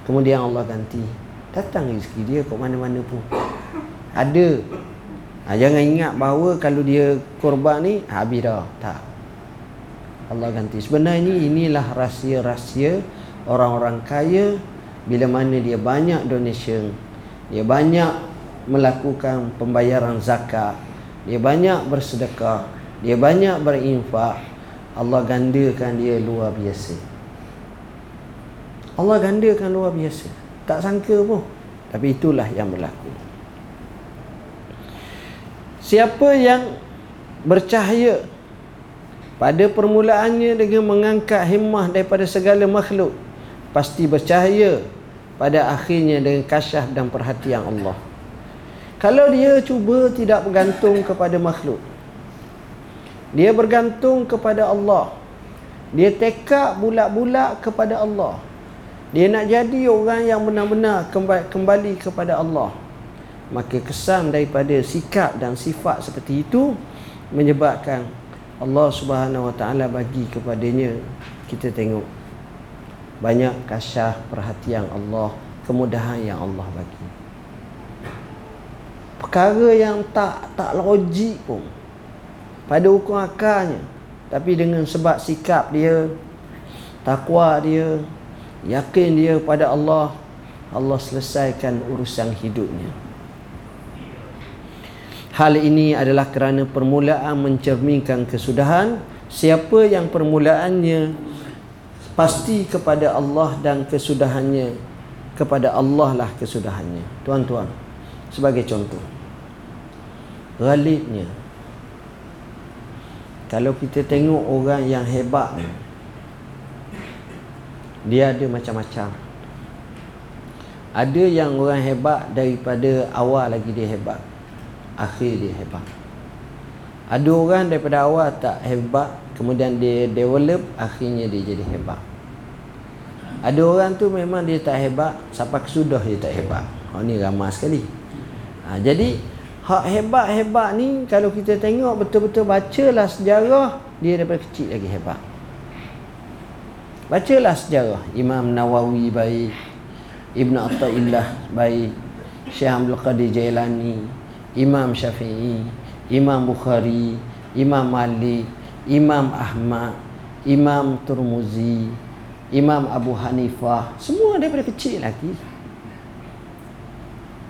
Kemudian 0.05 0.45
Allah 0.45 0.69
ganti 0.69 1.01
datang 1.51 1.91
rezeki 1.95 2.21
dia 2.27 2.41
kat 2.47 2.59
mana-mana 2.59 3.03
pun. 3.07 3.23
Ada. 4.15 4.63
Ha, 5.47 5.59
jangan 5.59 5.83
ingat 5.83 6.13
bahawa 6.15 6.59
kalau 6.63 6.83
dia 6.83 7.19
korban 7.43 7.83
ni 7.83 7.95
habis 8.07 8.43
dah. 8.43 8.67
Tak. 8.79 9.01
Allah 10.31 10.55
ganti. 10.55 10.79
Sebenarnya 10.79 11.35
inilah 11.43 11.95
rahsia-rahsia 11.95 13.03
orang-orang 13.51 13.99
kaya. 14.07 14.59
Bila 15.09 15.27
mana 15.27 15.57
dia 15.59 15.81
banyak 15.81 16.29
donation 16.29 16.93
dia 17.51 17.67
banyak 17.67 18.13
melakukan 18.71 19.51
pembayaran 19.59 20.23
zakat 20.23 20.79
dia 21.27 21.41
banyak 21.41 21.91
bersedekah 21.91 22.69
dia 23.03 23.19
banyak 23.19 23.59
berinfak 23.65 24.39
Allah 24.95 25.23
gandakan 25.25 25.97
dia 25.97 26.21
luar 26.21 26.53
biasa. 26.53 26.95
Allah 29.01 29.17
gandakan 29.19 29.71
luar 29.73 29.93
biasa 29.97 30.29
tak 30.65 30.85
sangka 30.85 31.17
pun. 31.25 31.43
Tapi 31.91 32.15
itulah 32.15 32.47
yang 32.53 32.71
berlaku. 32.71 33.11
Siapa 35.81 36.29
yang 36.39 36.79
bercahaya 37.43 38.23
pada 39.41 39.65
permulaannya 39.67 40.55
dengan 40.55 40.85
mengangkat 40.85 41.41
himmah 41.49 41.89
daripada 41.89 42.29
segala 42.29 42.69
makhluk 42.69 43.17
pasti 43.73 44.05
bercahaya 44.05 44.85
pada 45.41 45.73
akhirnya 45.73 46.21
dengan 46.21 46.45
kasyaf 46.45 46.93
dan 46.93 47.09
perhatian 47.09 47.65
Allah. 47.65 47.97
Kalau 49.01 49.33
dia 49.33 49.57
cuba 49.65 50.13
tidak 50.13 50.45
bergantung 50.45 51.01
kepada 51.01 51.41
makhluk 51.41 51.81
dia 53.31 53.55
bergantung 53.55 54.27
kepada 54.27 54.67
Allah. 54.67 55.15
Dia 55.95 56.15
tekak 56.15 56.79
bulat-bulat 56.79 57.63
kepada 57.63 57.99
Allah 57.99 58.39
dia 59.11 59.27
nak 59.27 59.51
jadi 59.51 59.91
orang 59.91 60.23
yang 60.23 60.47
benar-benar 60.47 61.11
kembali 61.51 61.99
kepada 61.99 62.39
Allah. 62.39 62.71
Maka 63.51 63.83
kesan 63.83 64.31
daripada 64.31 64.79
sikap 64.87 65.35
dan 65.43 65.59
sifat 65.59 66.07
seperti 66.07 66.47
itu 66.47 66.79
menyebabkan 67.35 68.07
Allah 68.63 68.89
Subhanahu 68.95 69.51
Wa 69.51 69.55
Taala 69.59 69.91
bagi 69.91 70.31
kepadanya. 70.31 70.95
Kita 71.51 71.75
tengok 71.75 72.07
banyak 73.19 73.67
kasyah 73.67 74.15
perhatian 74.31 74.87
Allah 74.87 75.35
kemudahan 75.67 76.23
yang 76.23 76.39
Allah 76.39 76.67
bagi. 76.71 77.07
Perkara 79.19 79.69
yang 79.75 80.07
tak 80.15 80.55
tak 80.55 80.79
logik 80.79 81.43
pun 81.51 81.67
pada 82.71 82.87
hukum 82.87 83.19
akalnya 83.19 83.83
tapi 84.31 84.55
dengan 84.55 84.87
sebab 84.87 85.19
sikap 85.19 85.75
dia 85.75 86.07
takwa 87.03 87.59
dia 87.59 87.99
yakin 88.67 89.09
dia 89.17 89.35
pada 89.41 89.73
Allah 89.73 90.13
Allah 90.71 90.99
selesaikan 91.03 91.83
urusan 91.91 92.31
hidupnya. 92.39 92.91
Hal 95.35 95.57
ini 95.57 95.97
adalah 95.97 96.29
kerana 96.29 96.69
permulaan 96.69 97.39
mencerminkan 97.41 98.29
kesudahan. 98.29 99.01
Siapa 99.31 99.87
yang 99.87 100.11
permulaannya 100.11 101.15
pasti 102.19 102.67
kepada 102.67 103.15
Allah 103.15 103.57
dan 103.63 103.87
kesudahannya. 103.87 104.75
Kepada 105.39 105.73
Allah 105.73 106.27
lah 106.27 106.31
kesudahannya. 106.37 107.25
Tuan-tuan 107.25 107.67
sebagai 108.31 108.63
contoh. 108.69 109.01
Galibnya 110.61 111.25
kalau 113.51 113.75
kita 113.75 114.07
tengok 114.07 114.47
orang 114.47 114.87
yang 114.87 115.03
hebat 115.03 115.59
dia 118.09 118.33
ada 118.33 118.45
macam-macam. 118.49 119.13
Ada 120.91 121.23
yang 121.23 121.55
orang 121.61 121.83
hebat 121.85 122.33
daripada 122.35 123.07
awal 123.15 123.53
lagi 123.53 123.71
dia 123.71 123.87
hebat. 123.87 124.19
Akhir 124.99 125.39
dia 125.39 125.53
hebat. 125.55 125.85
Ada 127.11 127.31
orang 127.31 127.71
daripada 127.71 128.07
awal 128.07 128.31
tak 128.39 128.63
hebat 128.67 129.11
kemudian 129.35 129.79
dia 129.79 130.07
develop 130.11 130.63
akhirnya 130.79 131.27
dia 131.29 131.43
jadi 131.55 131.65
hebat. 131.77 132.01
Ada 133.41 133.61
orang 133.63 133.97
tu 133.97 134.11
memang 134.11 134.45
dia 134.45 134.59
tak 134.61 134.77
hebat 134.83 135.17
sampai 135.31 135.63
kesudah 135.63 136.03
dia 136.03 136.19
tak 136.19 136.35
hebat. 136.35 136.65
Oh 136.91 137.05
ni 137.05 137.21
ramai 137.23 137.55
sekali. 137.55 137.87
Ha, 138.67 138.83
jadi 138.83 139.15
hak 139.63 139.85
hebat-hebat 139.87 140.69
ni 140.75 141.07
kalau 141.07 141.31
kita 141.31 141.55
tengok 141.61 142.03
betul-betul 142.03 142.43
bacalah 142.43 143.07
sejarah 143.07 143.79
dia 144.03 144.19
daripada 144.19 144.43
kecil 144.43 144.75
lagi 144.75 144.89
hebat 144.91 145.30
Bacalah 147.11 147.59
sejarah. 147.59 148.07
Imam 148.15 148.55
Nawawi 148.55 149.11
baik 149.11 149.51
Ibn 150.39 150.55
Atta'illah 150.63 151.51
baik 151.51 151.91
Syekh 152.55 152.71
Abdul 152.71 153.03
Qadir 153.03 153.35
Jailani 153.35 154.07
Imam 154.55 154.95
Syafi'i 154.95 155.59
Imam 156.07 156.47
Bukhari 156.47 157.19
Imam 157.59 157.91
Malik 157.91 158.47
Imam 158.87 159.35
Ahmad 159.35 159.99
Imam 160.47 161.03
Turmuzi 161.03 161.91
Imam 162.55 162.87
Abu 162.87 163.11
Hanifah. 163.19 163.91
Semua 163.99 164.39
daripada 164.39 164.71
kecil 164.71 165.03
lagi. 165.03 165.35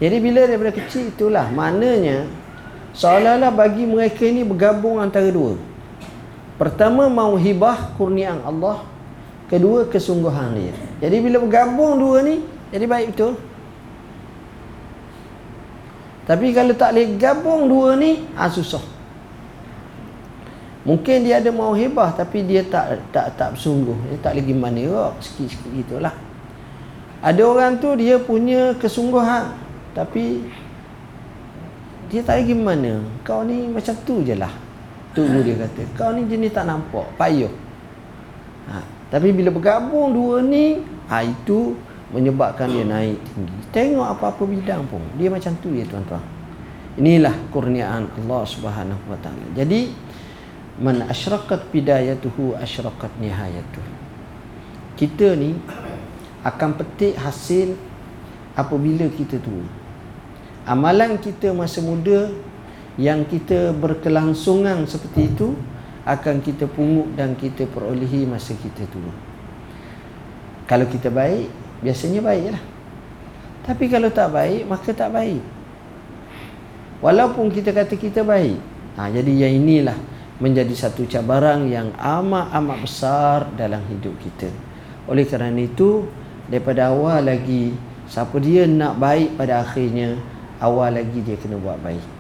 Jadi 0.01 0.17
bila 0.25 0.49
daripada 0.49 0.73
kecil 0.73 1.13
itulah 1.13 1.53
Maknanya 1.53 2.25
Seolah-olah 2.97 3.53
bagi 3.53 3.85
mereka 3.85 4.25
ini 4.25 4.41
bergabung 4.41 5.05
antara 5.05 5.29
dua. 5.29 5.61
Pertama 6.57 7.13
mau 7.13 7.37
hibah 7.37 7.93
kurniaan 8.01 8.41
Allah 8.41 9.00
kedua 9.51 9.91
kesungguhan 9.91 10.55
dia. 10.55 10.73
Jadi 11.03 11.17
bila 11.19 11.43
bergabung 11.43 11.99
dua 11.99 12.23
ni 12.23 12.39
jadi 12.71 12.87
baik 12.87 13.07
betul. 13.13 13.35
Tapi 16.31 16.55
kalau 16.55 16.71
tak 16.79 16.95
boleh 16.95 17.19
gabung 17.19 17.67
dua 17.67 17.99
ni 17.99 18.23
ah 18.39 18.47
susah. 18.47 18.83
Mungkin 20.87 21.27
dia 21.27 21.43
ada 21.43 21.51
mau 21.51 21.75
hebah 21.75 22.15
tapi 22.15 22.47
dia 22.47 22.63
tak 22.63 23.03
tak 23.11 23.35
tak 23.35 23.59
bersungguh. 23.59 23.99
Dia 24.15 24.19
tak 24.23 24.39
lagi 24.39 24.55
mana 24.55 24.81
rock 24.87 25.19
sikit-sikit 25.19 25.71
gitulah. 25.75 26.15
Ada 27.21 27.43
orang 27.43 27.83
tu 27.83 27.99
dia 27.99 28.23
punya 28.23 28.79
kesungguhan 28.79 29.51
tapi 29.91 30.47
dia 32.07 32.23
tak 32.23 32.47
lagi 32.47 32.55
mana. 32.55 33.03
Kau 33.27 33.43
ni 33.43 33.67
macam 33.67 33.99
tu 34.07 34.23
je 34.23 34.39
lah. 34.39 34.55
Tu 35.11 35.27
dia 35.27 35.67
kata. 35.67 35.83
Kau 35.99 36.15
ni 36.15 36.31
jenis 36.31 36.55
tak 36.55 36.71
nampak. 36.71 37.11
Payuh. 37.19 37.51
Ha. 38.71 39.00
Tapi 39.11 39.35
bila 39.35 39.51
bergabung 39.51 40.15
dua 40.15 40.39
ni, 40.39 40.79
ha, 41.11 41.27
itu 41.27 41.75
menyebabkan 42.15 42.71
dia 42.71 42.87
naik 42.87 43.19
tinggi. 43.35 43.59
Tengok 43.75 44.07
apa-apa 44.07 44.43
bidang 44.47 44.87
pun, 44.87 45.03
dia 45.19 45.27
macam 45.27 45.51
tu 45.59 45.75
ya 45.75 45.83
tuan-tuan. 45.87 46.23
Inilah 46.99 47.35
kurniaan 47.51 48.07
Allah 48.07 48.43
Subhanahu 48.47 49.03
Wa 49.11 49.19
Taala. 49.19 49.47
Jadi 49.55 49.91
man 50.79 51.07
asyraqat 51.07 51.71
bidayatuhu 51.75 52.59
asyraqat 52.59 53.11
nihayatuh. 53.19 53.85
Kita 54.95 55.35
ni 55.35 55.55
akan 56.47 56.71
petik 56.79 57.15
hasil 57.19 57.75
apabila 58.55 59.07
kita 59.11 59.39
tua. 59.43 59.67
Amalan 60.67 61.19
kita 61.19 61.51
masa 61.51 61.83
muda 61.83 62.31
yang 63.01 63.25
kita 63.25 63.73
berkelangsungan 63.75 64.85
seperti 64.85 65.31
itu 65.31 65.57
akan 66.11 66.43
kita 66.43 66.67
pungut 66.67 67.15
dan 67.15 67.39
kita 67.39 67.71
perolehi 67.71 68.27
masa 68.27 68.59
kita 68.59 68.83
tua. 68.91 69.15
Kalau 70.67 70.87
kita 70.87 71.11
baik, 71.11 71.51
biasanya 71.83 72.23
baiklah. 72.23 72.63
Tapi 73.67 73.85
kalau 73.87 74.11
tak 74.11 74.35
baik, 74.35 74.67
maka 74.67 74.91
tak 74.91 75.11
baik. 75.15 75.43
Walaupun 77.01 77.49
kita 77.55 77.71
kata 77.71 77.95
kita 77.95 78.27
baik. 78.27 78.59
Ha, 78.99 79.09
jadi 79.09 79.47
yang 79.47 79.63
inilah 79.63 79.97
menjadi 80.43 80.75
satu 80.75 81.07
cabaran 81.07 81.69
yang 81.69 81.93
amat-amat 81.97 82.79
besar 82.83 83.39
dalam 83.55 83.81
hidup 83.89 84.17
kita. 84.19 84.49
Oleh 85.07 85.25
kerana 85.29 85.59
itu, 85.61 86.09
daripada 86.51 86.91
awal 86.93 87.29
lagi, 87.29 87.77
siapa 88.11 88.37
dia 88.43 88.67
nak 88.67 88.99
baik 88.99 89.37
pada 89.37 89.63
akhirnya, 89.63 90.19
awal 90.59 90.97
lagi 90.97 91.21
dia 91.25 91.37
kena 91.39 91.57
buat 91.57 91.79
baik. 91.81 92.20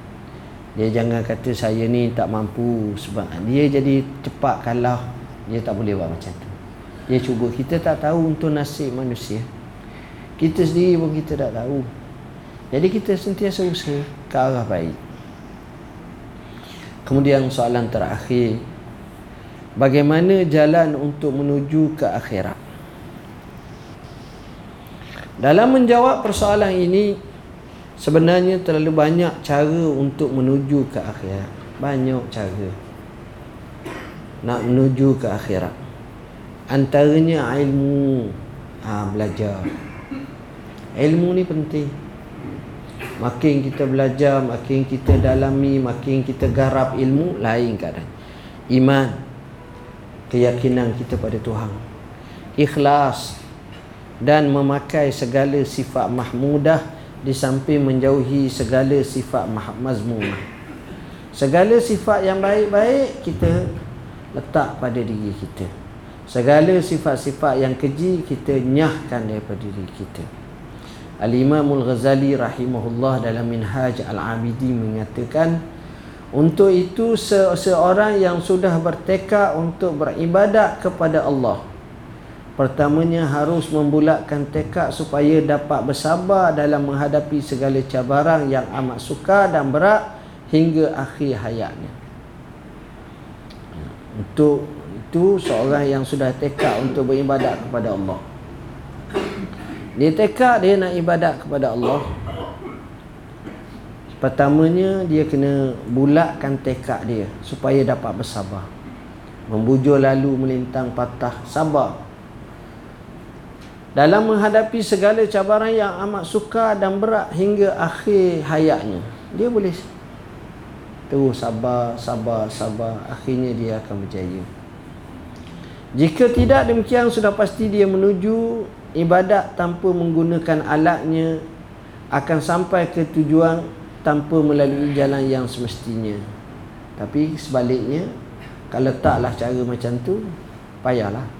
Dia 0.78 0.86
jangan 0.90 1.26
kata 1.26 1.50
saya 1.50 1.90
ni 1.90 2.14
tak 2.14 2.30
mampu 2.30 2.94
sebab 2.94 3.26
dia 3.46 3.66
jadi 3.66 4.06
cepat 4.22 4.62
kalah. 4.62 5.02
Dia 5.50 5.58
tak 5.66 5.74
boleh 5.74 5.98
buat 5.98 6.06
macam 6.06 6.30
tu. 6.30 6.48
Dia 7.10 7.18
cuba. 7.18 7.50
Kita 7.50 7.82
tak 7.82 8.06
tahu 8.06 8.30
untuk 8.30 8.54
nasib 8.54 8.94
manusia. 8.94 9.42
Kita 10.38 10.62
sendiri 10.62 10.94
pun 10.94 11.10
kita 11.10 11.34
tak 11.34 11.52
tahu. 11.58 11.82
Jadi 12.70 12.86
kita 12.86 13.12
sentiasa 13.18 13.66
usaha 13.66 13.98
ke 14.30 14.36
arah 14.38 14.62
baik. 14.62 14.94
Kemudian 17.02 17.50
soalan 17.50 17.90
terakhir. 17.90 18.62
Bagaimana 19.74 20.46
jalan 20.46 20.94
untuk 20.94 21.34
menuju 21.34 21.98
ke 21.98 22.06
akhirat? 22.06 22.54
Dalam 25.42 25.74
menjawab 25.74 26.22
persoalan 26.22 26.70
ini, 26.70 27.18
Sebenarnya 28.00 28.56
terlalu 28.64 28.96
banyak 28.96 29.44
cara 29.44 29.84
untuk 29.92 30.32
menuju 30.32 30.88
ke 30.88 30.96
akhirat. 30.96 31.52
Banyak 31.84 32.32
cara. 32.32 32.72
Nak 34.40 34.60
menuju 34.64 35.20
ke 35.20 35.28
akhirat. 35.28 35.76
Antaranya 36.72 37.52
ilmu. 37.60 38.32
Ha, 38.88 39.12
belajar. 39.12 39.60
Ilmu 40.96 41.28
ni 41.36 41.44
penting. 41.44 41.88
Makin 43.20 43.68
kita 43.68 43.84
belajar, 43.84 44.40
makin 44.40 44.88
kita 44.88 45.20
dalami, 45.20 45.76
makin 45.76 46.24
kita 46.24 46.48
garap 46.48 46.96
ilmu, 46.96 47.36
lain 47.36 47.76
keadaan. 47.76 48.08
Iman, 48.72 49.12
keyakinan 50.32 50.96
kita 50.96 51.20
pada 51.20 51.36
Tuhan. 51.36 51.68
Ikhlas 52.56 53.36
dan 54.24 54.48
memakai 54.48 55.12
segala 55.12 55.60
sifat 55.68 56.08
mahmudah 56.08 56.99
di 57.20 57.36
samping 57.36 57.84
menjauhi 57.84 58.48
segala 58.48 58.96
sifat 59.04 59.44
mazmumah. 59.80 60.40
Segala 61.30 61.78
sifat 61.78 62.26
yang 62.26 62.42
baik-baik 62.42 63.22
kita 63.22 63.70
letak 64.34 64.82
pada 64.82 64.98
diri 64.98 65.30
kita. 65.36 65.68
Segala 66.26 66.78
sifat-sifat 66.82 67.62
yang 67.62 67.74
keji 67.78 68.26
kita 68.26 68.58
nyahkan 68.58 69.30
daripada 69.30 69.62
diri 69.62 69.86
kita. 69.94 70.24
Al-Imamul 71.20 71.84
Ghazali 71.84 72.32
rahimahullah 72.32 73.20
dalam 73.20 73.46
Minhaj 73.46 74.00
Al-Abidi 74.02 74.72
mengatakan 74.72 75.60
untuk 76.32 76.72
itu 76.72 77.18
seseorang 77.18 78.16
yang 78.16 78.40
sudah 78.40 78.74
bertekad 78.80 79.58
untuk 79.58 79.98
beribadat 80.00 80.80
kepada 80.80 81.26
Allah 81.26 81.69
pertamanya 82.60 83.24
harus 83.24 83.72
membulatkan 83.72 84.44
tekad 84.52 84.92
supaya 84.92 85.40
dapat 85.40 85.80
bersabar 85.80 86.52
dalam 86.52 86.92
menghadapi 86.92 87.40
segala 87.40 87.80
cabaran 87.88 88.52
yang 88.52 88.68
amat 88.76 89.00
sukar 89.00 89.48
dan 89.48 89.72
berat 89.72 90.12
hingga 90.52 90.92
akhir 90.92 91.40
hayatnya. 91.40 91.88
Untuk 94.12 94.68
itu 94.92 95.40
seorang 95.40 95.88
yang 95.88 96.04
sudah 96.04 96.36
tekad 96.36 96.84
untuk 96.84 97.08
beribadat 97.08 97.56
kepada 97.64 97.96
Allah. 97.96 98.20
Dia 99.96 100.12
tekad 100.12 100.60
dia 100.60 100.76
nak 100.76 100.92
ibadat 100.92 101.40
kepada 101.40 101.72
Allah. 101.72 102.04
Pertamanya 104.20 105.08
dia 105.08 105.24
kena 105.24 105.72
bulatkan 105.88 106.60
tekad 106.60 107.08
dia 107.08 107.24
Supaya 107.40 107.80
dapat 107.80 108.20
bersabar. 108.20 108.68
Membujur 109.48 109.96
lalu 109.96 110.36
melintang 110.36 110.92
patah 110.92 111.32
Sabar 111.48 112.09
Dalam 113.90 114.30
menghadapi 114.30 114.78
segala 114.86 115.26
cabaran 115.26 115.74
yang 115.74 115.90
amat 116.06 116.22
sukar 116.22 116.78
dan 116.78 117.02
berat 117.02 117.34
Hingga 117.34 117.74
akhir 117.74 118.46
hayatnya 118.46 119.02
Dia 119.34 119.50
boleh 119.50 119.74
Terus 121.10 121.42
sabar, 121.42 121.98
sabar, 121.98 122.46
sabar 122.46 123.02
Akhirnya 123.10 123.50
dia 123.50 123.72
akan 123.82 124.06
berjaya 124.06 124.42
Jika 125.98 126.30
tidak 126.30 126.70
demikian 126.70 127.10
sudah 127.10 127.34
pasti 127.34 127.66
dia 127.66 127.82
menuju 127.82 128.62
ibadat 128.94 129.58
tanpa 129.58 129.90
menggunakan 129.90 130.66
alatnya 130.66 131.42
akan 132.10 132.38
sampai 132.42 132.90
ke 132.90 133.06
tujuan 133.14 133.62
tanpa 134.02 134.42
melalui 134.42 134.90
jalan 134.96 135.22
yang 135.30 135.46
semestinya. 135.46 136.18
Tapi 136.98 137.38
sebaliknya, 137.38 138.10
kalau 138.68 138.90
taklah 138.98 139.32
cara 139.38 139.62
macam 139.62 139.92
tu, 140.02 140.26
payahlah. 140.82 141.39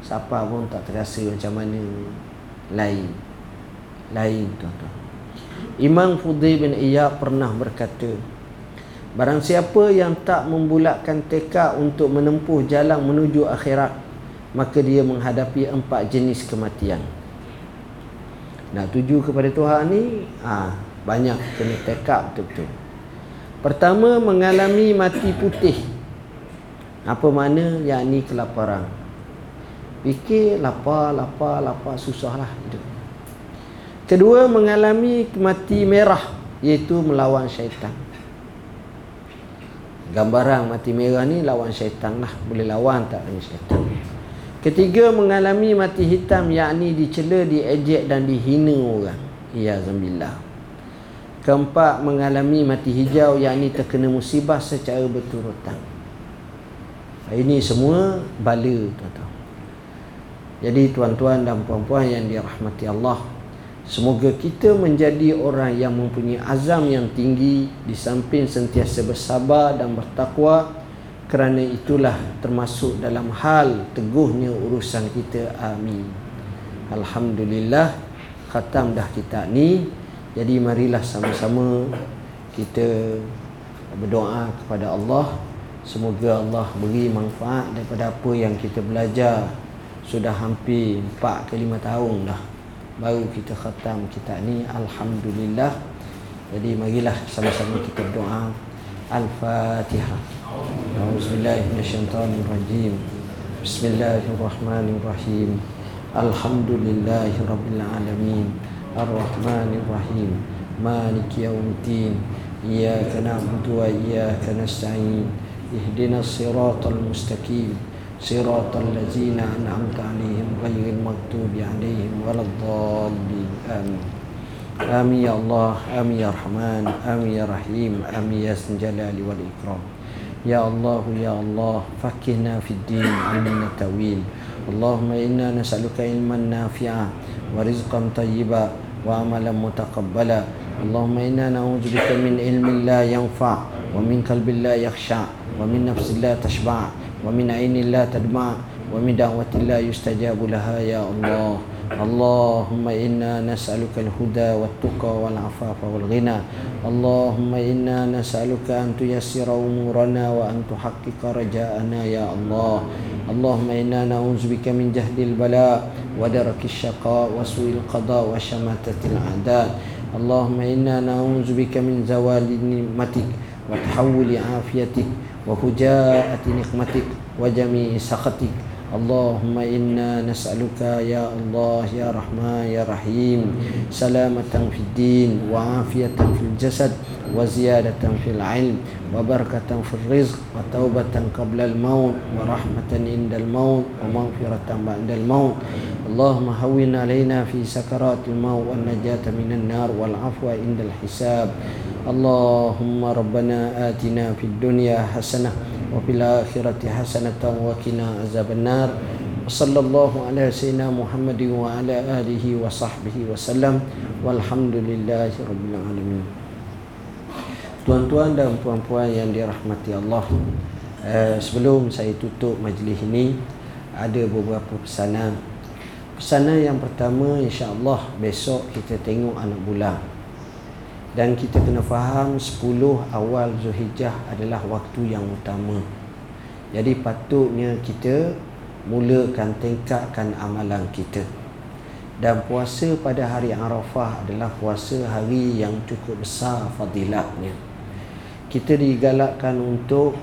Siapa 0.00 0.48
pun 0.48 0.64
tak 0.72 0.88
terasa 0.88 1.20
macam 1.28 1.52
mana. 1.60 1.82
Lain. 2.72 3.08
Lain 4.16 4.46
tuan-tuan. 4.56 4.94
Imam 5.80 6.16
Fudhi 6.20 6.56
bin 6.60 6.72
Iyad 6.76 7.20
pernah 7.20 7.52
berkata, 7.52 8.12
Barang 9.10 9.42
siapa 9.42 9.90
yang 9.90 10.14
tak 10.22 10.46
membulatkan 10.46 11.26
tekad 11.26 11.74
untuk 11.82 12.14
menempuh 12.14 12.62
jalan 12.70 13.02
menuju 13.02 13.42
akhirat, 13.42 13.90
maka 14.54 14.78
dia 14.78 15.02
menghadapi 15.02 15.66
empat 15.66 16.06
jenis 16.14 16.46
kematian. 16.46 17.02
Nak 18.70 18.94
tuju 18.94 19.18
kepada 19.26 19.50
Tuhan 19.50 19.90
ni 19.90 20.30
ha, 20.46 20.78
banyak 21.02 21.34
kena 21.58 21.76
tekap 21.82 22.30
betul-betul. 22.30 22.70
Pertama 23.66 24.22
mengalami 24.22 24.94
mati 24.94 25.34
putih. 25.34 25.74
Apa 27.02 27.32
mana 27.34 27.82
yakni 27.82 28.22
kelaparan 28.22 28.99
fikir 30.02 30.60
lapar 30.60 31.12
lapar 31.12 31.60
lapar 31.60 31.96
susah 31.96 32.40
lah 32.40 32.50
hidup 32.66 32.82
kedua 34.08 34.48
mengalami 34.48 35.28
mati 35.36 35.84
merah 35.84 36.22
iaitu 36.64 37.00
melawan 37.00 37.48
syaitan 37.48 37.92
gambaran 40.10 40.72
mati 40.72 40.90
merah 40.90 41.22
ni 41.24 41.44
lawan 41.44 41.70
syaitan 41.70 42.18
lah 42.18 42.32
boleh 42.48 42.66
lawan 42.66 43.06
tak 43.06 43.22
dengan 43.24 43.42
syaitan 43.44 43.80
Ketiga 44.60 45.08
mengalami 45.08 45.72
mati 45.72 46.04
hitam 46.04 46.52
yakni 46.52 46.92
dicela, 46.92 47.48
diejek 47.48 48.04
dan 48.04 48.28
dihina 48.28 48.76
orang. 48.76 49.20
Ya 49.56 49.80
zambillah. 49.80 50.36
Keempat 51.40 52.04
mengalami 52.04 52.68
mati 52.68 52.92
hijau 52.92 53.40
yakni 53.40 53.72
terkena 53.72 54.12
musibah 54.12 54.60
secara 54.60 55.00
berturutan. 55.08 55.80
Ini 57.32 57.56
semua 57.64 58.20
bala 58.44 58.76
tuan-tuan. 59.00 59.29
Jadi 60.60 60.92
tuan-tuan 60.92 61.48
dan 61.48 61.64
puan-puan 61.64 62.04
yang 62.04 62.28
dirahmati 62.28 62.84
Allah, 62.84 63.24
semoga 63.88 64.28
kita 64.36 64.76
menjadi 64.76 65.32
orang 65.32 65.72
yang 65.72 65.96
mempunyai 65.96 66.36
azam 66.44 66.84
yang 66.84 67.08
tinggi 67.16 67.64
di 67.88 67.96
samping 67.96 68.44
sentiasa 68.44 69.08
bersabar 69.08 69.80
dan 69.80 69.96
bertakwa. 69.96 70.76
Kerana 71.30 71.62
itulah 71.62 72.18
termasuk 72.42 73.00
dalam 73.00 73.30
hal 73.32 73.88
teguhnya 73.96 74.50
urusan 74.50 75.08
kita. 75.14 75.54
Amin. 75.62 76.04
Alhamdulillah 76.90 77.94
khatam 78.50 78.92
dah 78.98 79.06
kita 79.14 79.46
ni. 79.46 79.86
Jadi 80.34 80.58
marilah 80.58 81.00
sama-sama 81.00 81.86
kita 82.52 83.16
berdoa 83.96 84.50
kepada 84.62 84.90
Allah. 84.92 85.38
Semoga 85.86 86.42
Allah 86.42 86.66
beri 86.76 87.08
manfaat 87.08 87.72
daripada 87.78 88.10
apa 88.12 88.30
yang 88.34 88.58
kita 88.58 88.82
belajar 88.84 89.48
sudah 90.10 90.34
hampir 90.34 90.98
4 91.22 91.46
ke 91.46 91.54
5 91.54 91.78
tahun 91.78 92.26
dah 92.26 92.42
baru 93.00 93.24
kita 93.32 93.56
khatam 93.56 94.04
kita 94.12 94.44
ni. 94.44 94.66
Alhamdulillah. 94.66 95.72
Jadi 96.50 96.74
marilah 96.74 97.14
sama-sama 97.30 97.78
kita 97.78 98.02
doa 98.10 98.50
al-fatihah 99.06 100.18
auzubillahi 100.98 101.62
minasyaitonir 101.70 102.42
rajim 102.42 102.98
bismillahirrahmanirrahim 103.62 105.62
alhamdulillahirabbil 106.12 107.80
alamin. 107.80 108.50
Arrahmanirrahim. 108.98 110.30
مالك 110.80 111.30
yaumiddin. 111.38 112.18
Iyyaka 112.66 113.22
na'budu 113.22 113.78
wa 113.78 113.86
iyyaka 113.86 114.58
nasta'in. 114.58 115.30
Ihdinas 115.70 116.26
siratal 116.26 116.98
mustaqim. 116.98 117.89
صراط 118.20 118.76
الذين 118.76 119.40
أنعمت 119.40 119.96
عليهم 119.96 120.48
غير 120.60 120.84
المغضوب 120.92 121.54
عليهم 121.56 122.12
ولا 122.28 122.44
الضالين. 122.44 123.50
آمين. 123.72 124.02
آمين 124.80 125.20
يا 125.24 125.32
الله 125.40 125.72
آمين 125.96 126.18
يا 126.20 126.28
رحمن 126.28 126.84
آمين 127.08 127.32
يا 127.32 127.44
رحيم 127.48 127.92
آمين 128.12 128.40
يا 128.44 128.52
الجلال 128.52 129.16
والإكرام. 129.24 129.82
يا 130.44 130.60
الله 130.68 131.04
يا 131.20 131.32
الله 131.32 131.80
فكهنا 132.04 132.60
في 132.60 132.76
الدين 132.76 133.08
علمنا 133.08 133.66
التأويل. 133.72 134.20
اللهم 134.68 135.10
إنا 135.12 135.56
نسألك 135.56 135.96
علما 135.96 136.36
نافعا 136.36 137.08
ورزقا 137.56 138.00
طيبا 138.16 138.64
وعملا 139.08 139.52
متقبلا. 139.52 140.40
اللهم 140.84 141.16
إنا 141.18 141.56
نعوذ 141.56 141.84
بك 141.88 142.08
من 142.20 142.36
علم 142.36 142.66
لا 142.84 143.00
ينفع 143.04 143.56
ومن 143.96 144.28
قلب 144.28 144.48
لا 144.60 144.76
يخشع 144.76 145.22
ومن 145.56 145.88
نفس 145.88 146.20
لا 146.20 146.36
تشبع. 146.36 146.80
ومن 147.25 147.51
عين 147.51 147.91
لا 147.91 148.05
تدمع 148.05 148.53
ومن 148.93 149.15
دعوة 149.15 149.53
لا 149.67 149.79
يستجاب 149.79 150.37
لها 150.49 150.79
يا 150.79 151.01
الله 151.03 151.57
اللهم 151.85 152.85
إنا 152.87 153.45
نسألك 153.45 153.93
الهدى 153.97 154.49
والتقى 154.57 155.11
والعفاف 155.21 155.79
والغنى 155.93 156.37
اللهم 156.85 157.51
إنا 157.53 157.97
نسألك 158.09 158.65
أن 158.69 158.97
تيسر 158.97 159.45
أمورنا 159.45 160.25
وأن 160.33 160.65
تحقق 160.65 161.21
رجاءنا 161.21 161.99
يا 162.09 162.25
الله 162.33 162.77
اللهم 163.29 163.69
إنا 163.69 163.99
نعوذ 164.05 164.41
بك 164.49 164.65
من 164.73 164.89
جهد 164.97 165.17
البلاء 165.19 165.77
ودرك 166.17 166.61
الشقاء 166.65 167.29
وسوء 167.37 167.69
القضاء 167.77 168.23
وشماتة 168.33 169.01
الأعداء 169.05 169.67
اللهم 170.17 170.59
إنا 170.61 170.95
نعوذ 171.05 171.49
بك 171.53 171.77
من 171.85 172.05
زوال 172.09 172.45
نعمتك 172.49 173.29
وتحول 173.69 174.29
عافيتك 174.37 175.09
وفجاءة 175.47 176.43
نقمتك 176.47 177.07
وجميع 177.39 177.97
سخطك 177.97 178.55
اللهم 178.95 179.57
إنا 179.57 180.21
نسألك 180.21 180.81
يا 181.11 181.27
الله 181.33 181.85
يا 181.97 182.09
رحمن 182.15 182.63
يا 182.71 182.83
رحيم 182.85 183.41
سلامة 183.91 184.53
في 184.71 184.79
الدين 184.79 185.31
وعافية 185.51 186.15
في 186.37 186.43
الجسد 186.53 186.91
وزيادة 187.35 188.01
في 188.23 188.29
العلم 188.31 188.77
وبركة 189.17 189.69
في 189.83 189.93
الرزق 190.05 190.37
وتوبة 190.55 191.13
قبل 191.37 191.59
الموت 191.61 192.15
ورحمة 192.39 192.91
عند 192.93 193.33
الموت 193.33 193.83
ومغفرة 194.05 194.69
بعد 194.87 195.09
الموت 195.11 195.55
اللهم 196.09 196.47
هون 196.49 196.95
علينا 196.95 197.43
في 197.51 197.65
سكرات 197.65 198.21
الموت 198.27 198.63
والنجاة 198.69 199.25
من 199.33 199.49
النار 199.51 199.89
والعفو 199.99 200.45
عند 200.49 200.79
الحساب 200.87 201.49
اللهم 202.05 203.01
ربنا 203.05 203.59
آتنا 203.89 204.37
في 204.37 204.45
الدنيا 204.45 205.17
حسنة 205.17 205.51
وفي 205.93 206.11
الآخرة 206.11 206.81
حسنة 206.85 207.41
وقنا 207.41 208.05
عذاب 208.21 208.49
النار 208.51 208.89
وصلى 209.45 209.79
الله 209.79 210.11
على 210.27 210.43
سيدنا 210.51 210.93
محمد 210.93 211.41
وعلى 211.41 211.95
آله 212.21 212.45
وصحبه 212.61 213.15
وسلم 213.33 213.75
والحمد 214.21 214.75
لله 214.75 215.31
رب 215.33 215.63
العالمين 215.71 216.25
Tuan-tuan 217.85 218.33
dan 218.33 218.57
puan-puan 218.65 219.05
yang 219.13 219.29
dirahmati 219.29 219.93
Allah 219.93 220.25
uh, 221.05 221.37
Sebelum 221.37 221.93
saya 221.93 222.17
tutup 222.17 222.57
majlis 222.57 222.97
ini 223.05 223.37
Ada 223.93 224.25
beberapa 224.25 224.73
pesanan 224.81 225.37
Pesanan 226.15 226.63
yang 226.63 226.79
pertama 226.79 227.43
insya-Allah 227.43 228.07
besok 228.23 228.71
kita 228.71 228.95
tengok 229.03 229.35
anak 229.35 229.59
bulan. 229.67 229.99
Dan 231.10 231.34
kita 231.34 231.58
kena 231.58 231.82
faham 231.82 232.38
10 232.38 232.62
awal 233.10 233.50
Zulhijjah 233.58 234.14
adalah 234.30 234.62
waktu 234.62 235.10
yang 235.10 235.26
utama. 235.26 235.82
Jadi 236.70 237.02
patutnya 237.02 237.74
kita 237.82 238.30
mulakan 238.86 239.50
tingkatkan 239.58 240.30
amalan 240.38 240.86
kita. 240.94 241.26
Dan 242.22 242.46
puasa 242.46 242.94
pada 243.00 243.26
hari 243.26 243.50
Arafah 243.50 244.22
adalah 244.22 244.52
puasa 244.60 245.02
hari 245.10 245.58
yang 245.58 245.74
cukup 245.88 246.22
besar 246.22 246.70
fadilatnya. 246.78 247.50
Kita 248.46 248.78
digalakkan 248.78 249.58
untuk 249.58 250.14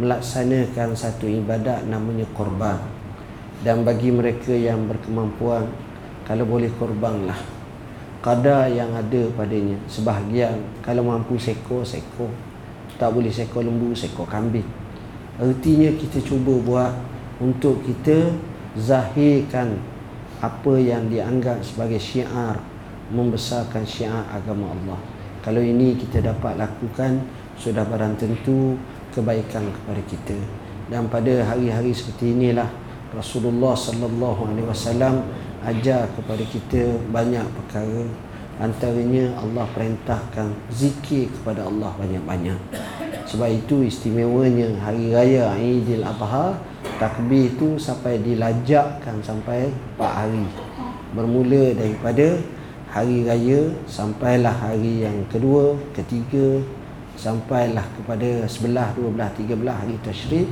melaksanakan 0.00 0.96
satu 0.96 1.28
ibadat 1.28 1.84
namanya 1.84 2.24
korban 2.32 2.80
dan 3.60 3.84
bagi 3.84 4.08
mereka 4.08 4.56
yang 4.56 4.88
berkemampuan 4.88 5.68
kalau 6.24 6.48
boleh 6.48 6.72
korbanlah 6.80 7.59
kadar 8.20 8.68
yang 8.68 8.92
ada 8.92 9.22
padanya. 9.36 9.76
Sebahagian 9.88 10.60
kalau 10.84 11.04
mampu 11.04 11.40
seko 11.40 11.84
seko. 11.84 12.28
Tak 13.00 13.16
boleh 13.16 13.32
seko 13.32 13.64
lembu 13.64 13.96
seko 13.96 14.28
kambing. 14.28 14.66
Artinya 15.40 15.88
kita 15.96 16.20
cuba 16.20 16.52
buat 16.60 16.92
untuk 17.40 17.80
kita 17.80 18.28
zahirkan 18.76 19.80
apa 20.40 20.72
yang 20.76 21.08
dianggap 21.08 21.64
sebagai 21.64 21.96
syiar 21.96 22.60
membesarkan 23.08 23.84
syiar 23.88 24.28
agama 24.28 24.72
Allah. 24.76 25.00
Kalau 25.40 25.64
ini 25.64 25.96
kita 25.96 26.20
dapat 26.20 26.60
lakukan 26.60 27.24
sudah 27.56 27.84
barang 27.88 28.20
tentu 28.20 28.76
kebaikan 29.16 29.64
kepada 29.72 30.02
kita. 30.04 30.36
Dan 30.92 31.08
pada 31.08 31.44
hari-hari 31.48 31.96
seperti 31.96 32.36
inilah 32.36 32.68
Rasulullah 33.16 33.74
sallallahu 33.74 34.54
alaihi 34.54 34.68
wasallam 34.68 35.24
ajar 35.64 36.08
kepada 36.16 36.44
kita 36.48 36.96
banyak 37.12 37.44
perkara. 37.56 38.04
Antaranya 38.60 39.32
Allah 39.40 39.64
perintahkan 39.72 40.52
zikir 40.68 41.32
kepada 41.32 41.64
Allah 41.64 41.96
banyak-banyak. 41.96 42.60
Sebab 43.24 43.48
itu 43.48 43.88
istimewanya 43.88 44.68
hari 44.84 45.14
raya 45.14 45.54
Aidil 45.56 46.04
Adha 46.04 46.60
takbir 47.00 47.48
itu 47.48 47.80
sampai 47.80 48.20
dilajakkan 48.20 49.16
sampai 49.24 49.72
4 49.96 50.04
hari. 50.04 50.44
Bermula 51.16 51.72
daripada 51.72 52.36
hari 52.92 53.24
raya 53.24 53.72
sampailah 53.88 54.52
hari 54.52 55.08
yang 55.08 55.24
kedua 55.30 55.78
ketiga 55.96 56.60
sampailah 57.16 57.86
kepada 57.96 58.44
11 58.44 58.98
12 58.98 59.14
13 59.14 59.80
hari 59.80 59.94
tasyrik 60.04 60.48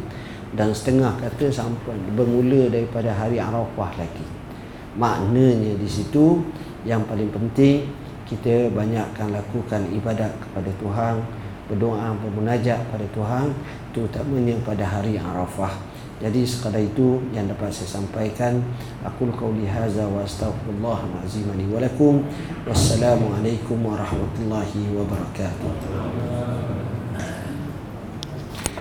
dan 0.55 0.73
setengah 0.73 1.13
kata 1.19 1.53
sampai 1.53 1.99
bermula 2.17 2.73
daripada 2.73 3.13
hari 3.13 3.37
Arafah 3.37 3.93
lagi. 4.01 4.38
Maknanya 4.99 5.79
di 5.79 5.89
situ 5.89 6.43
yang 6.83 7.07
paling 7.07 7.31
penting 7.31 7.87
kita 8.27 8.69
banyakkan 8.75 9.33
lakukan 9.33 9.89
ibadat 9.95 10.35
kepada 10.37 10.69
Tuhan, 10.83 11.15
berdoa, 11.71 12.13
bermunajat 12.21 12.83
pada 12.93 13.07
Tuhan 13.15 13.55
terutamanya 13.95 14.59
pada 14.67 14.85
hari 14.85 15.17
Arafah. 15.17 15.73
Jadi 16.19 16.43
sekadar 16.43 16.83
itu 16.83 17.23
yang 17.31 17.47
dapat 17.47 17.71
saya 17.71 18.03
sampaikan. 18.03 18.59
Aku 19.07 19.31
qauli 19.31 19.71
hadza 19.71 20.03
wa 20.03 20.27
astaghfirullah 20.27 20.99
azim 21.23 21.47
li 21.55 21.63
wa 21.71 21.79
lakum. 21.79 22.27
Wassalamualaikum 22.67 23.79
warahmatullahi 23.87 24.99
wabarakatuh. 24.99 26.78